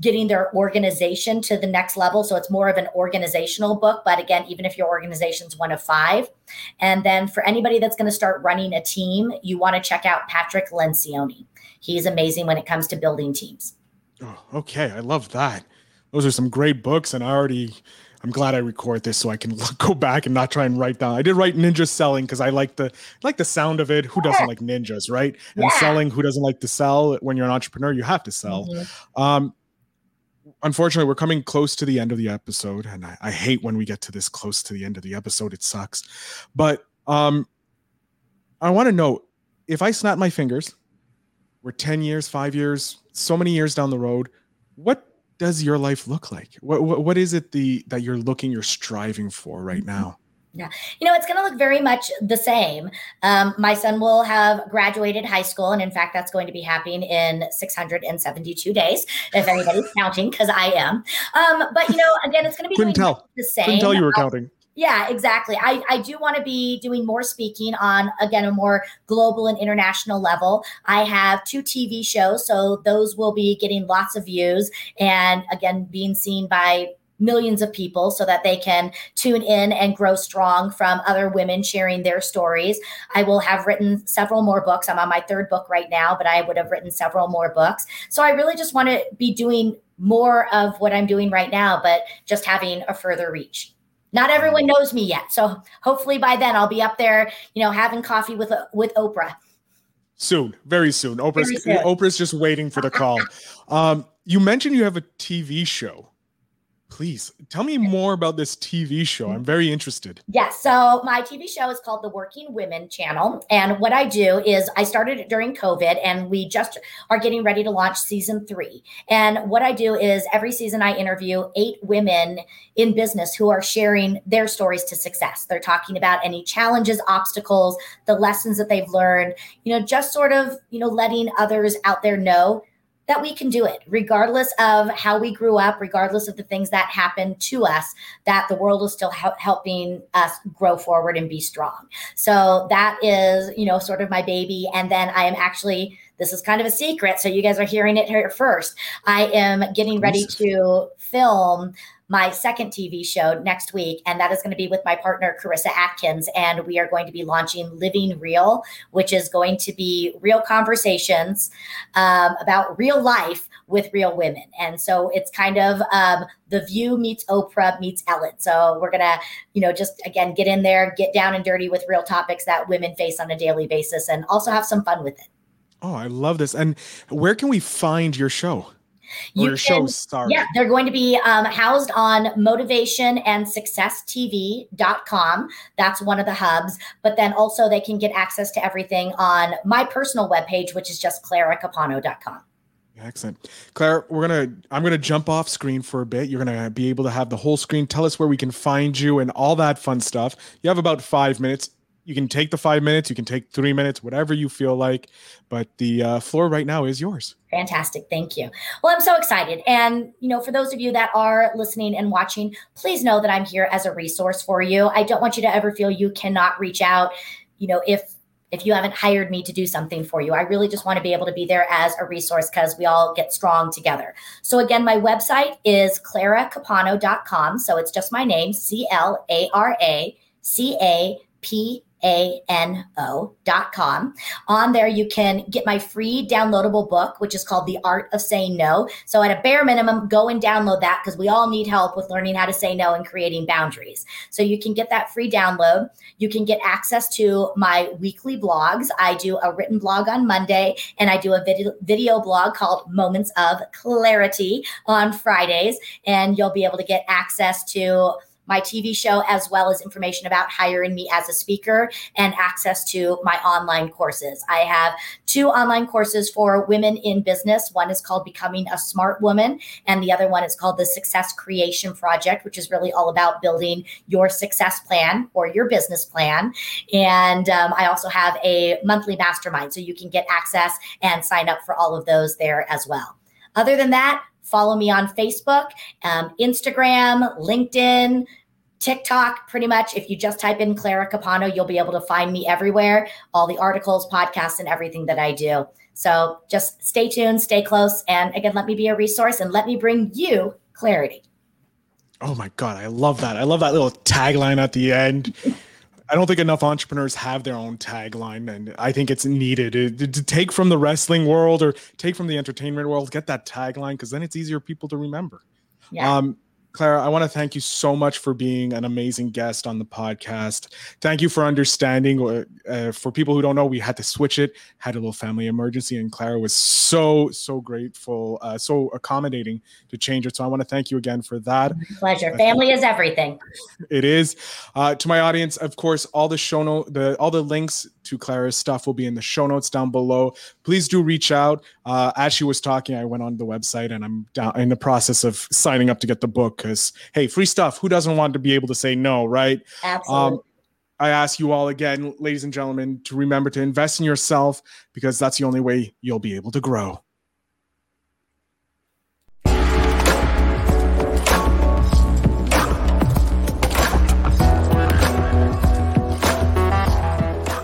getting 0.00 0.28
their 0.28 0.54
organization 0.54 1.40
to 1.40 1.56
the 1.56 1.66
next 1.66 1.96
level. 1.96 2.22
So 2.24 2.36
it's 2.36 2.50
more 2.50 2.68
of 2.68 2.76
an 2.76 2.88
organizational 2.94 3.76
book. 3.76 4.02
But 4.04 4.18
again, 4.18 4.44
even 4.48 4.64
if 4.64 4.76
your 4.76 4.88
organization's 4.88 5.56
one 5.56 5.72
of 5.72 5.82
five. 5.82 6.28
And 6.80 7.04
then 7.04 7.28
for 7.28 7.44
anybody 7.46 7.78
that's 7.78 7.96
going 7.96 8.06
to 8.06 8.12
start 8.12 8.42
running 8.42 8.74
a 8.74 8.82
team, 8.82 9.32
you 9.42 9.58
want 9.58 9.76
to 9.76 9.88
check 9.88 10.04
out 10.04 10.28
Patrick 10.28 10.70
Lencioni. 10.70 11.46
He's 11.80 12.06
amazing 12.06 12.46
when 12.46 12.58
it 12.58 12.66
comes 12.66 12.86
to 12.88 12.96
building 12.96 13.32
teams. 13.32 13.74
Oh, 14.22 14.38
okay. 14.54 14.90
I 14.90 15.00
love 15.00 15.30
that. 15.30 15.64
Those 16.10 16.26
are 16.26 16.30
some 16.30 16.48
great 16.48 16.82
books. 16.82 17.14
And 17.14 17.24
I 17.24 17.30
already, 17.30 17.74
I'm 18.22 18.30
glad 18.30 18.54
I 18.54 18.58
record 18.58 19.02
this 19.02 19.16
so 19.16 19.30
I 19.30 19.36
can 19.36 19.56
go 19.78 19.94
back 19.94 20.26
and 20.26 20.34
not 20.34 20.50
try 20.50 20.66
and 20.66 20.78
write 20.78 20.98
down. 20.98 21.14
I 21.14 21.22
did 21.22 21.36
write 21.36 21.56
ninja 21.56 21.88
selling 21.88 22.26
because 22.26 22.40
I 22.40 22.50
like 22.50 22.76
the 22.76 22.92
like 23.22 23.36
the 23.38 23.44
sound 23.44 23.80
of 23.80 23.90
it. 23.90 24.04
Who 24.04 24.20
doesn't 24.20 24.46
like 24.46 24.60
ninjas, 24.60 25.10
right? 25.10 25.34
And 25.54 25.64
yeah. 25.64 25.78
selling, 25.78 26.10
who 26.10 26.22
doesn't 26.22 26.42
like 26.42 26.60
to 26.60 26.68
sell? 26.68 27.16
When 27.22 27.36
you're 27.36 27.46
an 27.46 27.52
entrepreneur, 27.52 27.92
you 27.92 28.02
have 28.02 28.22
to 28.24 28.32
sell. 28.32 28.66
Mm-hmm. 28.66 29.22
Um, 29.22 29.54
unfortunately, 30.62 31.08
we're 31.08 31.14
coming 31.14 31.42
close 31.42 31.74
to 31.76 31.84
the 31.84 31.98
end 31.98 32.12
of 32.12 32.18
the 32.18 32.28
episode, 32.28 32.86
and 32.86 33.04
I, 33.04 33.16
I, 33.20 33.30
hate 33.30 33.62
when 33.62 33.76
we 33.76 33.84
get 33.84 34.00
to 34.02 34.12
this 34.12 34.28
close 34.28 34.62
to 34.64 34.74
the 34.74 34.84
end 34.84 34.96
of 34.96 35.02
the 35.02 35.14
episode. 35.14 35.52
It 35.52 35.62
sucks. 35.62 36.02
But 36.54 36.84
um, 37.06 37.46
I 38.60 38.70
want 38.70 38.86
to 38.86 38.92
know 38.92 39.22
if 39.68 39.82
I 39.82 39.90
snap 39.90 40.18
my 40.18 40.30
fingers, 40.30 40.74
we're 41.62 41.72
10 41.72 42.02
years, 42.02 42.28
five 42.28 42.54
years, 42.54 42.98
so 43.12 43.36
many 43.36 43.52
years 43.52 43.74
down 43.74 43.90
the 43.90 43.98
road, 43.98 44.28
what 44.76 45.06
does 45.38 45.62
your 45.62 45.78
life 45.78 46.06
look 46.06 46.30
like? 46.30 46.54
What, 46.60 46.82
what, 46.82 47.04
what 47.04 47.18
is 47.18 47.34
it 47.34 47.52
the 47.52 47.84
that 47.88 48.02
you're 48.02 48.16
looking, 48.16 48.52
you're 48.52 48.62
striving 48.62 49.30
for 49.30 49.62
right 49.62 49.84
now? 49.84 50.18
Yeah. 50.56 50.70
You 51.00 51.06
know, 51.06 51.14
it's 51.14 51.26
going 51.26 51.36
to 51.36 51.42
look 51.42 51.58
very 51.58 51.80
much 51.80 52.10
the 52.22 52.36
same. 52.36 52.90
Um, 53.22 53.54
my 53.58 53.74
son 53.74 54.00
will 54.00 54.22
have 54.22 54.68
graduated 54.70 55.24
high 55.24 55.42
school. 55.42 55.72
And 55.72 55.82
in 55.82 55.90
fact, 55.90 56.14
that's 56.14 56.30
going 56.30 56.46
to 56.46 56.52
be 56.52 56.62
happening 56.62 57.02
in 57.02 57.44
672 57.50 58.72
days, 58.72 59.04
if 59.34 59.46
anybody's 59.46 59.92
counting, 59.96 60.30
because 60.30 60.48
I 60.48 60.66
am. 60.72 61.04
Um, 61.34 61.68
but, 61.74 61.88
you 61.90 61.96
know, 61.96 62.10
again, 62.24 62.46
it's 62.46 62.56
going 62.56 62.64
to 62.64 62.68
be 62.70 62.76
Couldn't 62.76 62.94
tell. 62.94 63.28
the 63.36 63.44
same. 63.44 63.66
Couldn't 63.66 63.80
tell 63.80 63.92
you 63.94 64.02
were 64.02 64.12
counting. 64.12 64.50
Yeah, 64.76 65.08
exactly. 65.08 65.56
I, 65.60 65.82
I 65.88 66.02
do 66.02 66.18
want 66.18 66.36
to 66.36 66.42
be 66.42 66.78
doing 66.80 67.06
more 67.06 67.22
speaking 67.22 67.74
on, 67.76 68.10
again, 68.20 68.44
a 68.44 68.52
more 68.52 68.84
global 69.06 69.46
and 69.46 69.58
international 69.58 70.20
level. 70.20 70.64
I 70.84 71.04
have 71.04 71.44
two 71.44 71.62
TV 71.62 72.06
shows, 72.06 72.46
so 72.46 72.82
those 72.84 73.16
will 73.16 73.32
be 73.32 73.56
getting 73.56 73.86
lots 73.86 74.16
of 74.16 74.26
views 74.26 74.70
and, 75.00 75.44
again, 75.50 75.84
being 75.90 76.14
seen 76.14 76.46
by 76.46 76.88
millions 77.18 77.62
of 77.62 77.72
people 77.72 78.10
so 78.10 78.24
that 78.26 78.44
they 78.44 78.56
can 78.56 78.92
tune 79.14 79.42
in 79.42 79.72
and 79.72 79.96
grow 79.96 80.14
strong 80.14 80.70
from 80.70 81.00
other 81.06 81.28
women 81.28 81.62
sharing 81.62 82.02
their 82.02 82.20
stories. 82.20 82.78
I 83.14 83.22
will 83.22 83.40
have 83.40 83.66
written 83.66 84.06
several 84.06 84.42
more 84.42 84.60
books. 84.60 84.88
I'm 84.88 84.98
on 84.98 85.08
my 85.08 85.20
third 85.20 85.48
book 85.48 85.68
right 85.68 85.88
now, 85.90 86.16
but 86.16 86.26
I 86.26 86.42
would 86.42 86.56
have 86.56 86.70
written 86.70 86.90
several 86.90 87.28
more 87.28 87.52
books. 87.54 87.86
So 88.10 88.22
I 88.22 88.30
really 88.30 88.56
just 88.56 88.74
want 88.74 88.88
to 88.88 89.02
be 89.16 89.32
doing 89.32 89.76
more 89.98 90.52
of 90.54 90.78
what 90.78 90.92
I'm 90.92 91.06
doing 91.06 91.30
right 91.30 91.50
now, 91.50 91.80
but 91.82 92.02
just 92.26 92.44
having 92.44 92.82
a 92.88 92.94
further 92.94 93.30
reach. 93.30 93.72
Not 94.12 94.30
everyone 94.30 94.66
knows 94.66 94.94
me 94.94 95.02
yet. 95.02 95.32
So 95.32 95.62
hopefully 95.82 96.18
by 96.18 96.36
then 96.36 96.56
I'll 96.56 96.68
be 96.68 96.80
up 96.80 96.96
there, 96.96 97.30
you 97.54 97.62
know, 97.62 97.70
having 97.70 98.02
coffee 98.02 98.34
with 98.34 98.52
with 98.72 98.94
Oprah. 98.94 99.34
Soon, 100.16 100.56
very 100.64 100.92
soon. 100.92 101.18
Oprah's 101.18 101.48
very 101.48 101.56
soon. 101.56 101.76
Oprah's 101.84 102.16
just 102.16 102.32
waiting 102.32 102.70
for 102.70 102.80
the 102.80 102.90
call. 102.90 103.20
Um, 103.68 104.06
you 104.24 104.40
mentioned 104.40 104.74
you 104.74 104.84
have 104.84 104.96
a 104.96 105.02
TV 105.02 105.66
show. 105.66 106.08
Please 106.88 107.32
tell 107.48 107.64
me 107.64 107.78
more 107.78 108.12
about 108.12 108.36
this 108.36 108.54
TV 108.54 109.06
show. 109.06 109.30
I'm 109.30 109.44
very 109.44 109.72
interested. 109.72 110.20
Yes. 110.28 110.60
So, 110.60 111.02
my 111.04 111.20
TV 111.20 111.48
show 111.48 111.68
is 111.68 111.80
called 111.80 112.02
The 112.02 112.08
Working 112.08 112.46
Women 112.50 112.88
Channel. 112.88 113.44
And 113.50 113.80
what 113.80 113.92
I 113.92 114.04
do 114.04 114.38
is 114.38 114.70
I 114.76 114.84
started 114.84 115.18
it 115.18 115.28
during 115.28 115.54
COVID 115.54 115.98
and 116.02 116.30
we 116.30 116.48
just 116.48 116.78
are 117.10 117.18
getting 117.18 117.42
ready 117.42 117.64
to 117.64 117.70
launch 117.70 117.98
season 117.98 118.46
three. 118.46 118.84
And 119.10 119.50
what 119.50 119.62
I 119.62 119.72
do 119.72 119.96
is 119.96 120.24
every 120.32 120.52
season 120.52 120.80
I 120.80 120.94
interview 120.94 121.44
eight 121.56 121.76
women 121.82 122.38
in 122.76 122.94
business 122.94 123.34
who 123.34 123.50
are 123.50 123.62
sharing 123.62 124.20
their 124.24 124.46
stories 124.46 124.84
to 124.84 124.96
success. 124.96 125.44
They're 125.44 125.58
talking 125.58 125.96
about 125.96 126.24
any 126.24 126.44
challenges, 126.44 127.00
obstacles, 127.08 127.76
the 128.06 128.14
lessons 128.14 128.58
that 128.58 128.68
they've 128.68 128.88
learned, 128.88 129.34
you 129.64 129.76
know, 129.76 129.84
just 129.84 130.12
sort 130.12 130.32
of, 130.32 130.56
you 130.70 130.78
know, 130.78 130.88
letting 130.88 131.30
others 131.36 131.76
out 131.84 132.02
there 132.02 132.16
know 132.16 132.62
that 133.08 133.22
we 133.22 133.34
can 133.34 133.48
do 133.48 133.64
it 133.64 133.82
regardless 133.86 134.52
of 134.58 134.88
how 134.90 135.18
we 135.18 135.32
grew 135.32 135.58
up 135.58 135.80
regardless 135.80 136.28
of 136.28 136.36
the 136.36 136.42
things 136.42 136.70
that 136.70 136.88
happened 136.90 137.38
to 137.40 137.64
us 137.64 137.94
that 138.24 138.46
the 138.48 138.54
world 138.54 138.82
is 138.82 138.92
still 138.92 139.10
helping 139.10 140.02
us 140.14 140.32
grow 140.54 140.76
forward 140.76 141.16
and 141.16 141.28
be 141.28 141.40
strong. 141.40 141.86
So 142.14 142.66
that 142.70 142.98
is 143.02 143.56
you 143.56 143.66
know 143.66 143.78
sort 143.78 144.00
of 144.00 144.10
my 144.10 144.22
baby 144.22 144.68
and 144.74 144.90
then 144.90 145.10
i 145.10 145.24
am 145.24 145.34
actually 145.36 145.98
this 146.18 146.32
is 146.32 146.40
kind 146.40 146.60
of 146.60 146.66
a 146.66 146.70
secret 146.70 147.20
so 147.20 147.28
you 147.28 147.42
guys 147.42 147.58
are 147.58 147.64
hearing 147.64 147.96
it 147.96 148.08
here 148.08 148.30
first. 148.30 148.74
I 149.04 149.26
am 149.26 149.72
getting 149.74 150.00
ready 150.00 150.26
to 150.26 150.88
film 150.98 151.74
my 152.08 152.30
second 152.30 152.70
TV 152.70 153.04
show 153.04 153.40
next 153.42 153.72
week, 153.72 154.00
and 154.06 154.20
that 154.20 154.30
is 154.30 154.40
going 154.42 154.52
to 154.52 154.56
be 154.56 154.68
with 154.68 154.80
my 154.84 154.94
partner, 154.94 155.36
Carissa 155.42 155.70
Atkins. 155.76 156.28
And 156.36 156.64
we 156.64 156.78
are 156.78 156.86
going 156.86 157.06
to 157.06 157.12
be 157.12 157.24
launching 157.24 157.68
Living 157.78 158.18
Real, 158.20 158.62
which 158.92 159.12
is 159.12 159.28
going 159.28 159.56
to 159.58 159.72
be 159.72 160.14
real 160.20 160.40
conversations 160.40 161.50
um, 161.94 162.36
about 162.40 162.78
real 162.78 163.02
life 163.02 163.48
with 163.66 163.92
real 163.92 164.16
women. 164.16 164.44
And 164.60 164.80
so 164.80 165.10
it's 165.14 165.30
kind 165.30 165.58
of 165.58 165.82
um, 165.92 166.24
The 166.48 166.64
View 166.66 166.96
meets 166.96 167.24
Oprah 167.24 167.80
meets 167.80 168.04
Ellen. 168.06 168.32
So 168.38 168.78
we're 168.80 168.90
going 168.90 169.00
to, 169.00 169.18
you 169.54 169.60
know, 169.60 169.72
just 169.72 170.00
again, 170.06 170.34
get 170.34 170.46
in 170.46 170.62
there, 170.62 170.94
get 170.96 171.12
down 171.12 171.34
and 171.34 171.44
dirty 171.44 171.68
with 171.68 171.84
real 171.88 172.04
topics 172.04 172.44
that 172.44 172.68
women 172.68 172.94
face 172.94 173.18
on 173.18 173.30
a 173.30 173.38
daily 173.38 173.66
basis, 173.66 174.08
and 174.08 174.24
also 174.28 174.52
have 174.52 174.64
some 174.64 174.84
fun 174.84 175.02
with 175.02 175.18
it. 175.18 175.28
Oh, 175.82 175.94
I 175.94 176.06
love 176.06 176.38
this. 176.38 176.54
And 176.54 176.78
where 177.08 177.34
can 177.34 177.48
we 177.48 177.58
find 177.60 178.16
your 178.16 178.30
show? 178.30 178.68
You 179.34 179.48
your 179.48 179.56
can, 179.56 179.88
start. 179.88 180.30
Yeah, 180.30 180.44
they're 180.54 180.68
going 180.68 180.86
to 180.86 180.92
be 180.92 181.18
um, 181.24 181.44
housed 181.44 181.90
on 181.94 182.30
motivation 182.40 183.18
and 183.18 183.46
successtv.com. 183.46 185.48
That's 185.78 186.02
one 186.02 186.20
of 186.20 186.26
the 186.26 186.34
hubs. 186.34 186.78
But 187.02 187.16
then 187.16 187.32
also 187.32 187.68
they 187.68 187.80
can 187.80 187.98
get 187.98 188.12
access 188.12 188.50
to 188.52 188.64
everything 188.64 189.12
on 189.18 189.54
my 189.64 189.84
personal 189.84 190.28
webpage, 190.28 190.74
which 190.74 190.90
is 190.90 190.98
just 190.98 191.22
claracapano.com. 191.22 192.40
Excellent. 192.98 193.50
Claire, 193.74 194.06
we're 194.08 194.26
going 194.26 194.48
to 194.48 194.68
I'm 194.70 194.82
going 194.82 194.92
to 194.92 194.98
jump 194.98 195.28
off 195.28 195.48
screen 195.48 195.82
for 195.82 196.00
a 196.00 196.06
bit. 196.06 196.30
You're 196.30 196.42
going 196.42 196.64
to 196.64 196.70
be 196.70 196.88
able 196.88 197.04
to 197.04 197.10
have 197.10 197.28
the 197.28 197.36
whole 197.36 197.58
screen. 197.58 197.86
Tell 197.86 198.06
us 198.06 198.18
where 198.18 198.28
we 198.28 198.38
can 198.38 198.50
find 198.50 198.98
you 198.98 199.18
and 199.18 199.30
all 199.32 199.54
that 199.56 199.78
fun 199.78 200.00
stuff. 200.00 200.34
You 200.62 200.68
have 200.68 200.78
about 200.78 201.02
5 201.02 201.38
minutes 201.38 201.70
you 202.06 202.14
can 202.14 202.28
take 202.28 202.52
the 202.52 202.56
five 202.56 202.84
minutes, 202.84 203.10
you 203.10 203.16
can 203.16 203.24
take 203.24 203.50
three 203.50 203.72
minutes, 203.72 204.00
whatever 204.00 204.32
you 204.32 204.48
feel 204.48 204.76
like. 204.76 205.08
But 205.48 205.68
the 205.78 206.02
uh, 206.02 206.20
floor 206.20 206.48
right 206.48 206.66
now 206.66 206.84
is 206.84 207.00
yours. 207.00 207.34
Fantastic. 207.50 208.06
Thank 208.08 208.36
you. 208.36 208.48
Well, 208.82 208.94
I'm 208.94 209.00
so 209.00 209.16
excited. 209.16 209.60
And, 209.66 210.12
you 210.20 210.28
know, 210.28 210.40
for 210.40 210.52
those 210.52 210.72
of 210.72 210.80
you 210.80 210.92
that 210.92 211.10
are 211.14 211.50
listening 211.56 211.96
and 211.96 212.12
watching, 212.12 212.54
please 212.76 213.02
know 213.02 213.20
that 213.20 213.28
I'm 213.28 213.44
here 213.44 213.68
as 213.72 213.86
a 213.86 213.92
resource 213.92 214.40
for 214.40 214.62
you. 214.62 214.86
I 214.86 215.02
don't 215.02 215.20
want 215.20 215.36
you 215.36 215.42
to 215.42 215.54
ever 215.54 215.72
feel 215.72 215.90
you 215.90 216.10
cannot 216.10 216.58
reach 216.60 216.80
out, 216.80 217.10
you 217.58 217.66
know, 217.66 217.82
if 217.86 218.14
if 218.52 218.64
you 218.64 218.72
haven't 218.72 218.94
hired 218.94 219.28
me 219.28 219.42
to 219.42 219.52
do 219.52 219.66
something 219.66 220.04
for 220.04 220.20
you. 220.20 220.32
I 220.32 220.42
really 220.42 220.68
just 220.68 220.86
want 220.86 220.98
to 220.98 221.02
be 221.02 221.12
able 221.12 221.26
to 221.26 221.32
be 221.32 221.46
there 221.46 221.66
as 221.68 221.94
a 222.00 222.04
resource 222.04 222.48
because 222.48 222.78
we 222.78 222.86
all 222.86 223.12
get 223.12 223.32
strong 223.32 223.72
together. 223.72 224.14
So, 224.42 224.60
again, 224.60 224.84
my 224.84 224.96
website 224.96 225.56
is 225.64 226.00
claracapano.com. 226.00 227.58
So 227.58 227.76
it's 227.76 227.90
just 227.90 228.12
my 228.12 228.22
name, 228.22 228.52
C 228.52 228.86
L 228.92 229.24
A 229.28 229.50
R 229.52 229.76
A 229.82 230.16
C 230.42 230.78
A 230.80 231.18
P 231.40 231.82
a-N-O.com. 232.02 232.54
On 234.48 234.72
there, 234.72 234.88
you 234.88 235.06
can 235.08 235.44
get 235.50 235.66
my 235.66 235.78
free 235.78 236.26
downloadable 236.28 236.88
book, 236.88 237.20
which 237.20 237.34
is 237.34 237.44
called 237.44 237.66
The 237.66 237.78
Art 237.84 238.08
of 238.12 238.20
Saying 238.20 238.56
No. 238.56 238.88
So 239.06 239.22
at 239.22 239.36
a 239.36 239.40
bare 239.42 239.64
minimum, 239.64 240.08
go 240.08 240.28
and 240.28 240.42
download 240.42 240.80
that 240.80 241.02
because 241.02 241.18
we 241.18 241.28
all 241.28 241.48
need 241.48 241.66
help 241.66 241.96
with 241.96 242.10
learning 242.10 242.34
how 242.34 242.46
to 242.46 242.52
say 242.52 242.74
no 242.74 242.94
and 242.94 243.06
creating 243.06 243.46
boundaries. 243.46 244.04
So 244.30 244.42
you 244.42 244.58
can 244.58 244.74
get 244.74 244.90
that 244.90 245.12
free 245.12 245.30
download. 245.30 245.88
You 246.18 246.28
can 246.28 246.44
get 246.44 246.60
access 246.64 247.08
to 247.16 247.50
my 247.56 247.90
weekly 247.98 248.36
blogs. 248.36 248.88
I 248.98 249.14
do 249.14 249.38
a 249.38 249.52
written 249.54 249.78
blog 249.78 250.08
on 250.08 250.26
Monday 250.26 250.76
and 250.98 251.10
I 251.10 251.18
do 251.18 251.34
a 251.34 251.42
video, 251.44 251.72
video 251.82 252.20
blog 252.20 252.54
called 252.54 252.92
Moments 252.92 253.32
of 253.36 253.58
Clarity 253.72 254.64
on 254.86 255.12
Fridays. 255.12 255.78
And 256.06 256.36
you'll 256.38 256.52
be 256.52 256.64
able 256.64 256.78
to 256.78 256.84
get 256.84 257.04
access 257.08 257.64
to 257.72 258.14
my 258.46 258.60
TV 258.60 258.96
show, 258.96 259.22
as 259.28 259.50
well 259.50 259.70
as 259.70 259.80
information 259.80 260.26
about 260.26 260.50
hiring 260.50 260.94
me 260.94 261.08
as 261.12 261.28
a 261.28 261.32
speaker 261.32 261.90
and 262.16 262.34
access 262.34 262.84
to 262.92 263.18
my 263.22 263.36
online 263.38 263.88
courses. 263.90 264.44
I 264.48 264.58
have 264.58 264.94
two 265.26 265.48
online 265.48 265.86
courses 265.86 266.30
for 266.30 266.64
women 266.66 266.96
in 266.96 267.22
business. 267.22 267.70
One 267.72 267.90
is 267.90 268.00
called 268.00 268.24
Becoming 268.24 268.66
a 268.72 268.78
Smart 268.78 269.20
Woman, 269.20 269.60
and 269.86 270.02
the 270.02 270.12
other 270.12 270.28
one 270.28 270.44
is 270.44 270.54
called 270.54 270.78
the 270.78 270.86
Success 270.86 271.32
Creation 271.32 271.94
Project, 271.94 272.44
which 272.44 272.58
is 272.58 272.70
really 272.70 272.92
all 272.92 273.08
about 273.08 273.42
building 273.42 273.84
your 274.06 274.28
success 274.28 274.80
plan 274.80 275.28
or 275.34 275.46
your 275.46 275.68
business 275.68 276.04
plan. 276.04 276.52
And 276.92 277.48
um, 277.48 277.74
I 277.76 277.86
also 277.86 278.08
have 278.08 278.36
a 278.44 278.78
monthly 278.84 279.16
mastermind, 279.16 279.72
so 279.72 279.80
you 279.80 279.94
can 279.94 280.08
get 280.08 280.26
access 280.30 280.76
and 281.02 281.24
sign 281.24 281.48
up 281.48 281.58
for 281.64 281.74
all 281.74 281.96
of 281.96 282.06
those 282.06 282.36
there 282.36 282.70
as 282.70 282.86
well. 282.86 283.16
Other 283.54 283.76
than 283.76 283.90
that, 283.90 284.22
follow 284.46 284.76
me 284.76 284.90
on 284.90 285.08
Facebook, 285.08 285.70
um, 286.02 286.34
Instagram, 286.40 287.38
LinkedIn, 287.38 288.24
TikTok, 288.78 289.48
pretty 289.48 289.66
much, 289.66 289.96
if 289.96 290.08
you 290.08 290.16
just 290.16 290.38
type 290.38 290.60
in 290.60 290.74
Clara 290.74 291.06
Capano, 291.06 291.46
you'll 291.46 291.64
be 291.64 291.78
able 291.78 291.92
to 291.92 292.00
find 292.00 292.32
me 292.32 292.46
everywhere, 292.46 293.08
all 293.34 293.46
the 293.46 293.58
articles, 293.58 294.08
podcasts, 294.10 294.58
and 294.58 294.68
everything 294.68 295.06
that 295.06 295.18
I 295.18 295.32
do. 295.32 295.66
So 295.94 296.40
just 296.50 296.84
stay 296.84 297.08
tuned, 297.08 297.40
stay 297.40 297.62
close. 297.62 298.04
And 298.06 298.34
again, 298.36 298.54
let 298.54 298.66
me 298.66 298.74
be 298.74 298.88
a 298.88 298.94
resource 298.94 299.40
and 299.40 299.50
let 299.50 299.66
me 299.66 299.76
bring 299.76 300.10
you 300.14 300.54
clarity. 300.74 301.22
Oh 302.20 302.34
my 302.34 302.50
God, 302.56 302.76
I 302.76 302.86
love 302.86 303.20
that. 303.22 303.36
I 303.36 303.44
love 303.44 303.60
that 303.60 303.72
little 303.72 303.90
tagline 303.90 304.58
at 304.58 304.72
the 304.72 304.92
end. 304.92 305.34
I 306.08 306.14
don't 306.14 306.26
think 306.26 306.38
enough 306.38 306.62
entrepreneurs 306.62 307.14
have 307.16 307.42
their 307.42 307.56
own 307.56 307.78
tagline, 307.78 308.48
and 308.54 308.74
I 308.78 308.92
think 308.92 309.10
it's 309.10 309.24
needed 309.24 309.72
to, 309.72 309.90
to 309.90 310.22
take 310.22 310.52
from 310.52 310.68
the 310.68 310.78
wrestling 310.78 311.26
world 311.26 311.62
or 311.62 311.74
take 311.96 312.14
from 312.14 312.28
the 312.28 312.38
entertainment 312.38 312.88
world, 312.88 313.10
get 313.10 313.26
that 313.26 313.46
tagline 313.46 313.92
because 313.92 314.10
then 314.10 314.22
it's 314.22 314.36
easier 314.36 314.60
people 314.60 314.88
to 314.90 314.96
remember. 314.96 315.42
Yeah. 315.90 316.16
Um, 316.16 316.36
Clara, 316.76 317.02
I 317.02 317.08
want 317.08 317.22
to 317.22 317.28
thank 317.28 317.54
you 317.54 317.60
so 317.62 317.96
much 317.96 318.18
for 318.18 318.34
being 318.34 318.74
an 318.74 318.84
amazing 318.84 319.30
guest 319.30 319.66
on 319.66 319.78
the 319.78 319.84
podcast. 319.84 320.68
Thank 321.00 321.22
you 321.22 321.30
for 321.30 321.42
understanding. 321.42 322.20
Uh, 322.20 322.44
uh, 322.68 322.92
for 322.92 323.10
people 323.10 323.34
who 323.34 323.40
don't 323.40 323.56
know, 323.56 323.64
we 323.64 323.78
had 323.78 323.96
to 323.96 324.02
switch 324.02 324.38
it, 324.38 324.52
had 324.76 324.94
a 324.94 324.98
little 324.98 325.12
family 325.12 325.46
emergency, 325.46 325.96
and 325.96 326.12
Clara 326.12 326.38
was 326.38 326.52
so, 326.52 327.30
so 327.30 327.62
grateful, 327.62 328.38
uh, 328.42 328.58
so 328.58 328.88
accommodating 328.88 329.62
to 329.88 329.96
change 329.96 330.26
it. 330.26 330.36
So 330.36 330.44
I 330.44 330.48
want 330.48 330.60
to 330.60 330.68
thank 330.68 330.90
you 330.90 330.98
again 330.98 331.22
for 331.22 331.38
that. 331.40 331.72
Pleasure. 331.98 332.36
Family 332.36 332.70
is 332.70 332.82
everything. 332.82 333.38
It 333.88 334.04
is. 334.04 334.36
Uh, 334.74 334.94
to 334.96 335.08
my 335.08 335.20
audience, 335.20 335.56
of 335.56 335.76
course, 335.76 336.04
all 336.06 336.28
the 336.28 336.36
show 336.36 336.62
note, 336.62 336.92
the 336.92 337.16
all 337.16 337.30
the 337.30 337.42
links 337.42 337.86
to 338.04 338.18
Clara's 338.18 338.56
stuff 338.56 338.86
will 338.86 338.94
be 338.94 339.06
in 339.06 339.14
the 339.14 339.22
show 339.22 339.46
notes 339.46 339.68
down 339.68 339.90
below. 339.90 340.34
Please 340.62 340.88
do 340.88 341.02
reach 341.02 341.32
out. 341.32 341.64
Uh, 341.84 342.12
as 342.16 342.32
she 342.32 342.44
was 342.44 342.60
talking, 342.60 342.94
I 342.94 343.04
went 343.04 343.22
on 343.22 343.36
the 343.36 343.46
website 343.46 343.92
and 343.92 344.04
I'm 344.04 344.26
down 344.32 344.58
in 344.60 344.68
the 344.68 344.76
process 344.76 345.24
of 345.24 345.46
signing 345.50 345.90
up 345.90 346.00
to 346.00 346.06
get 346.06 346.20
the 346.20 346.28
book 346.28 346.64
because, 346.66 346.92
hey, 347.14 347.26
free 347.26 347.46
stuff. 347.46 347.78
Who 347.78 347.88
doesn't 347.88 348.16
want 348.16 348.32
to 348.34 348.38
be 348.38 348.52
able 348.52 348.68
to 348.68 348.74
say 348.74 348.94
no, 348.94 349.24
right? 349.24 349.60
Absolutely. 349.82 350.38
Um, 350.38 350.42
I 350.98 351.10
ask 351.10 351.38
you 351.38 351.52
all 351.52 351.68
again, 351.68 352.14
ladies 352.18 352.44
and 352.44 352.52
gentlemen, 352.52 353.00
to 353.04 353.16
remember 353.16 353.50
to 353.50 353.60
invest 353.60 354.00
in 354.00 354.06
yourself 354.06 354.62
because 354.94 355.18
that's 355.18 355.38
the 355.38 355.44
only 355.44 355.60
way 355.60 355.94
you'll 356.00 356.18
be 356.18 356.34
able 356.34 356.50
to 356.52 356.60
grow. 356.60 357.02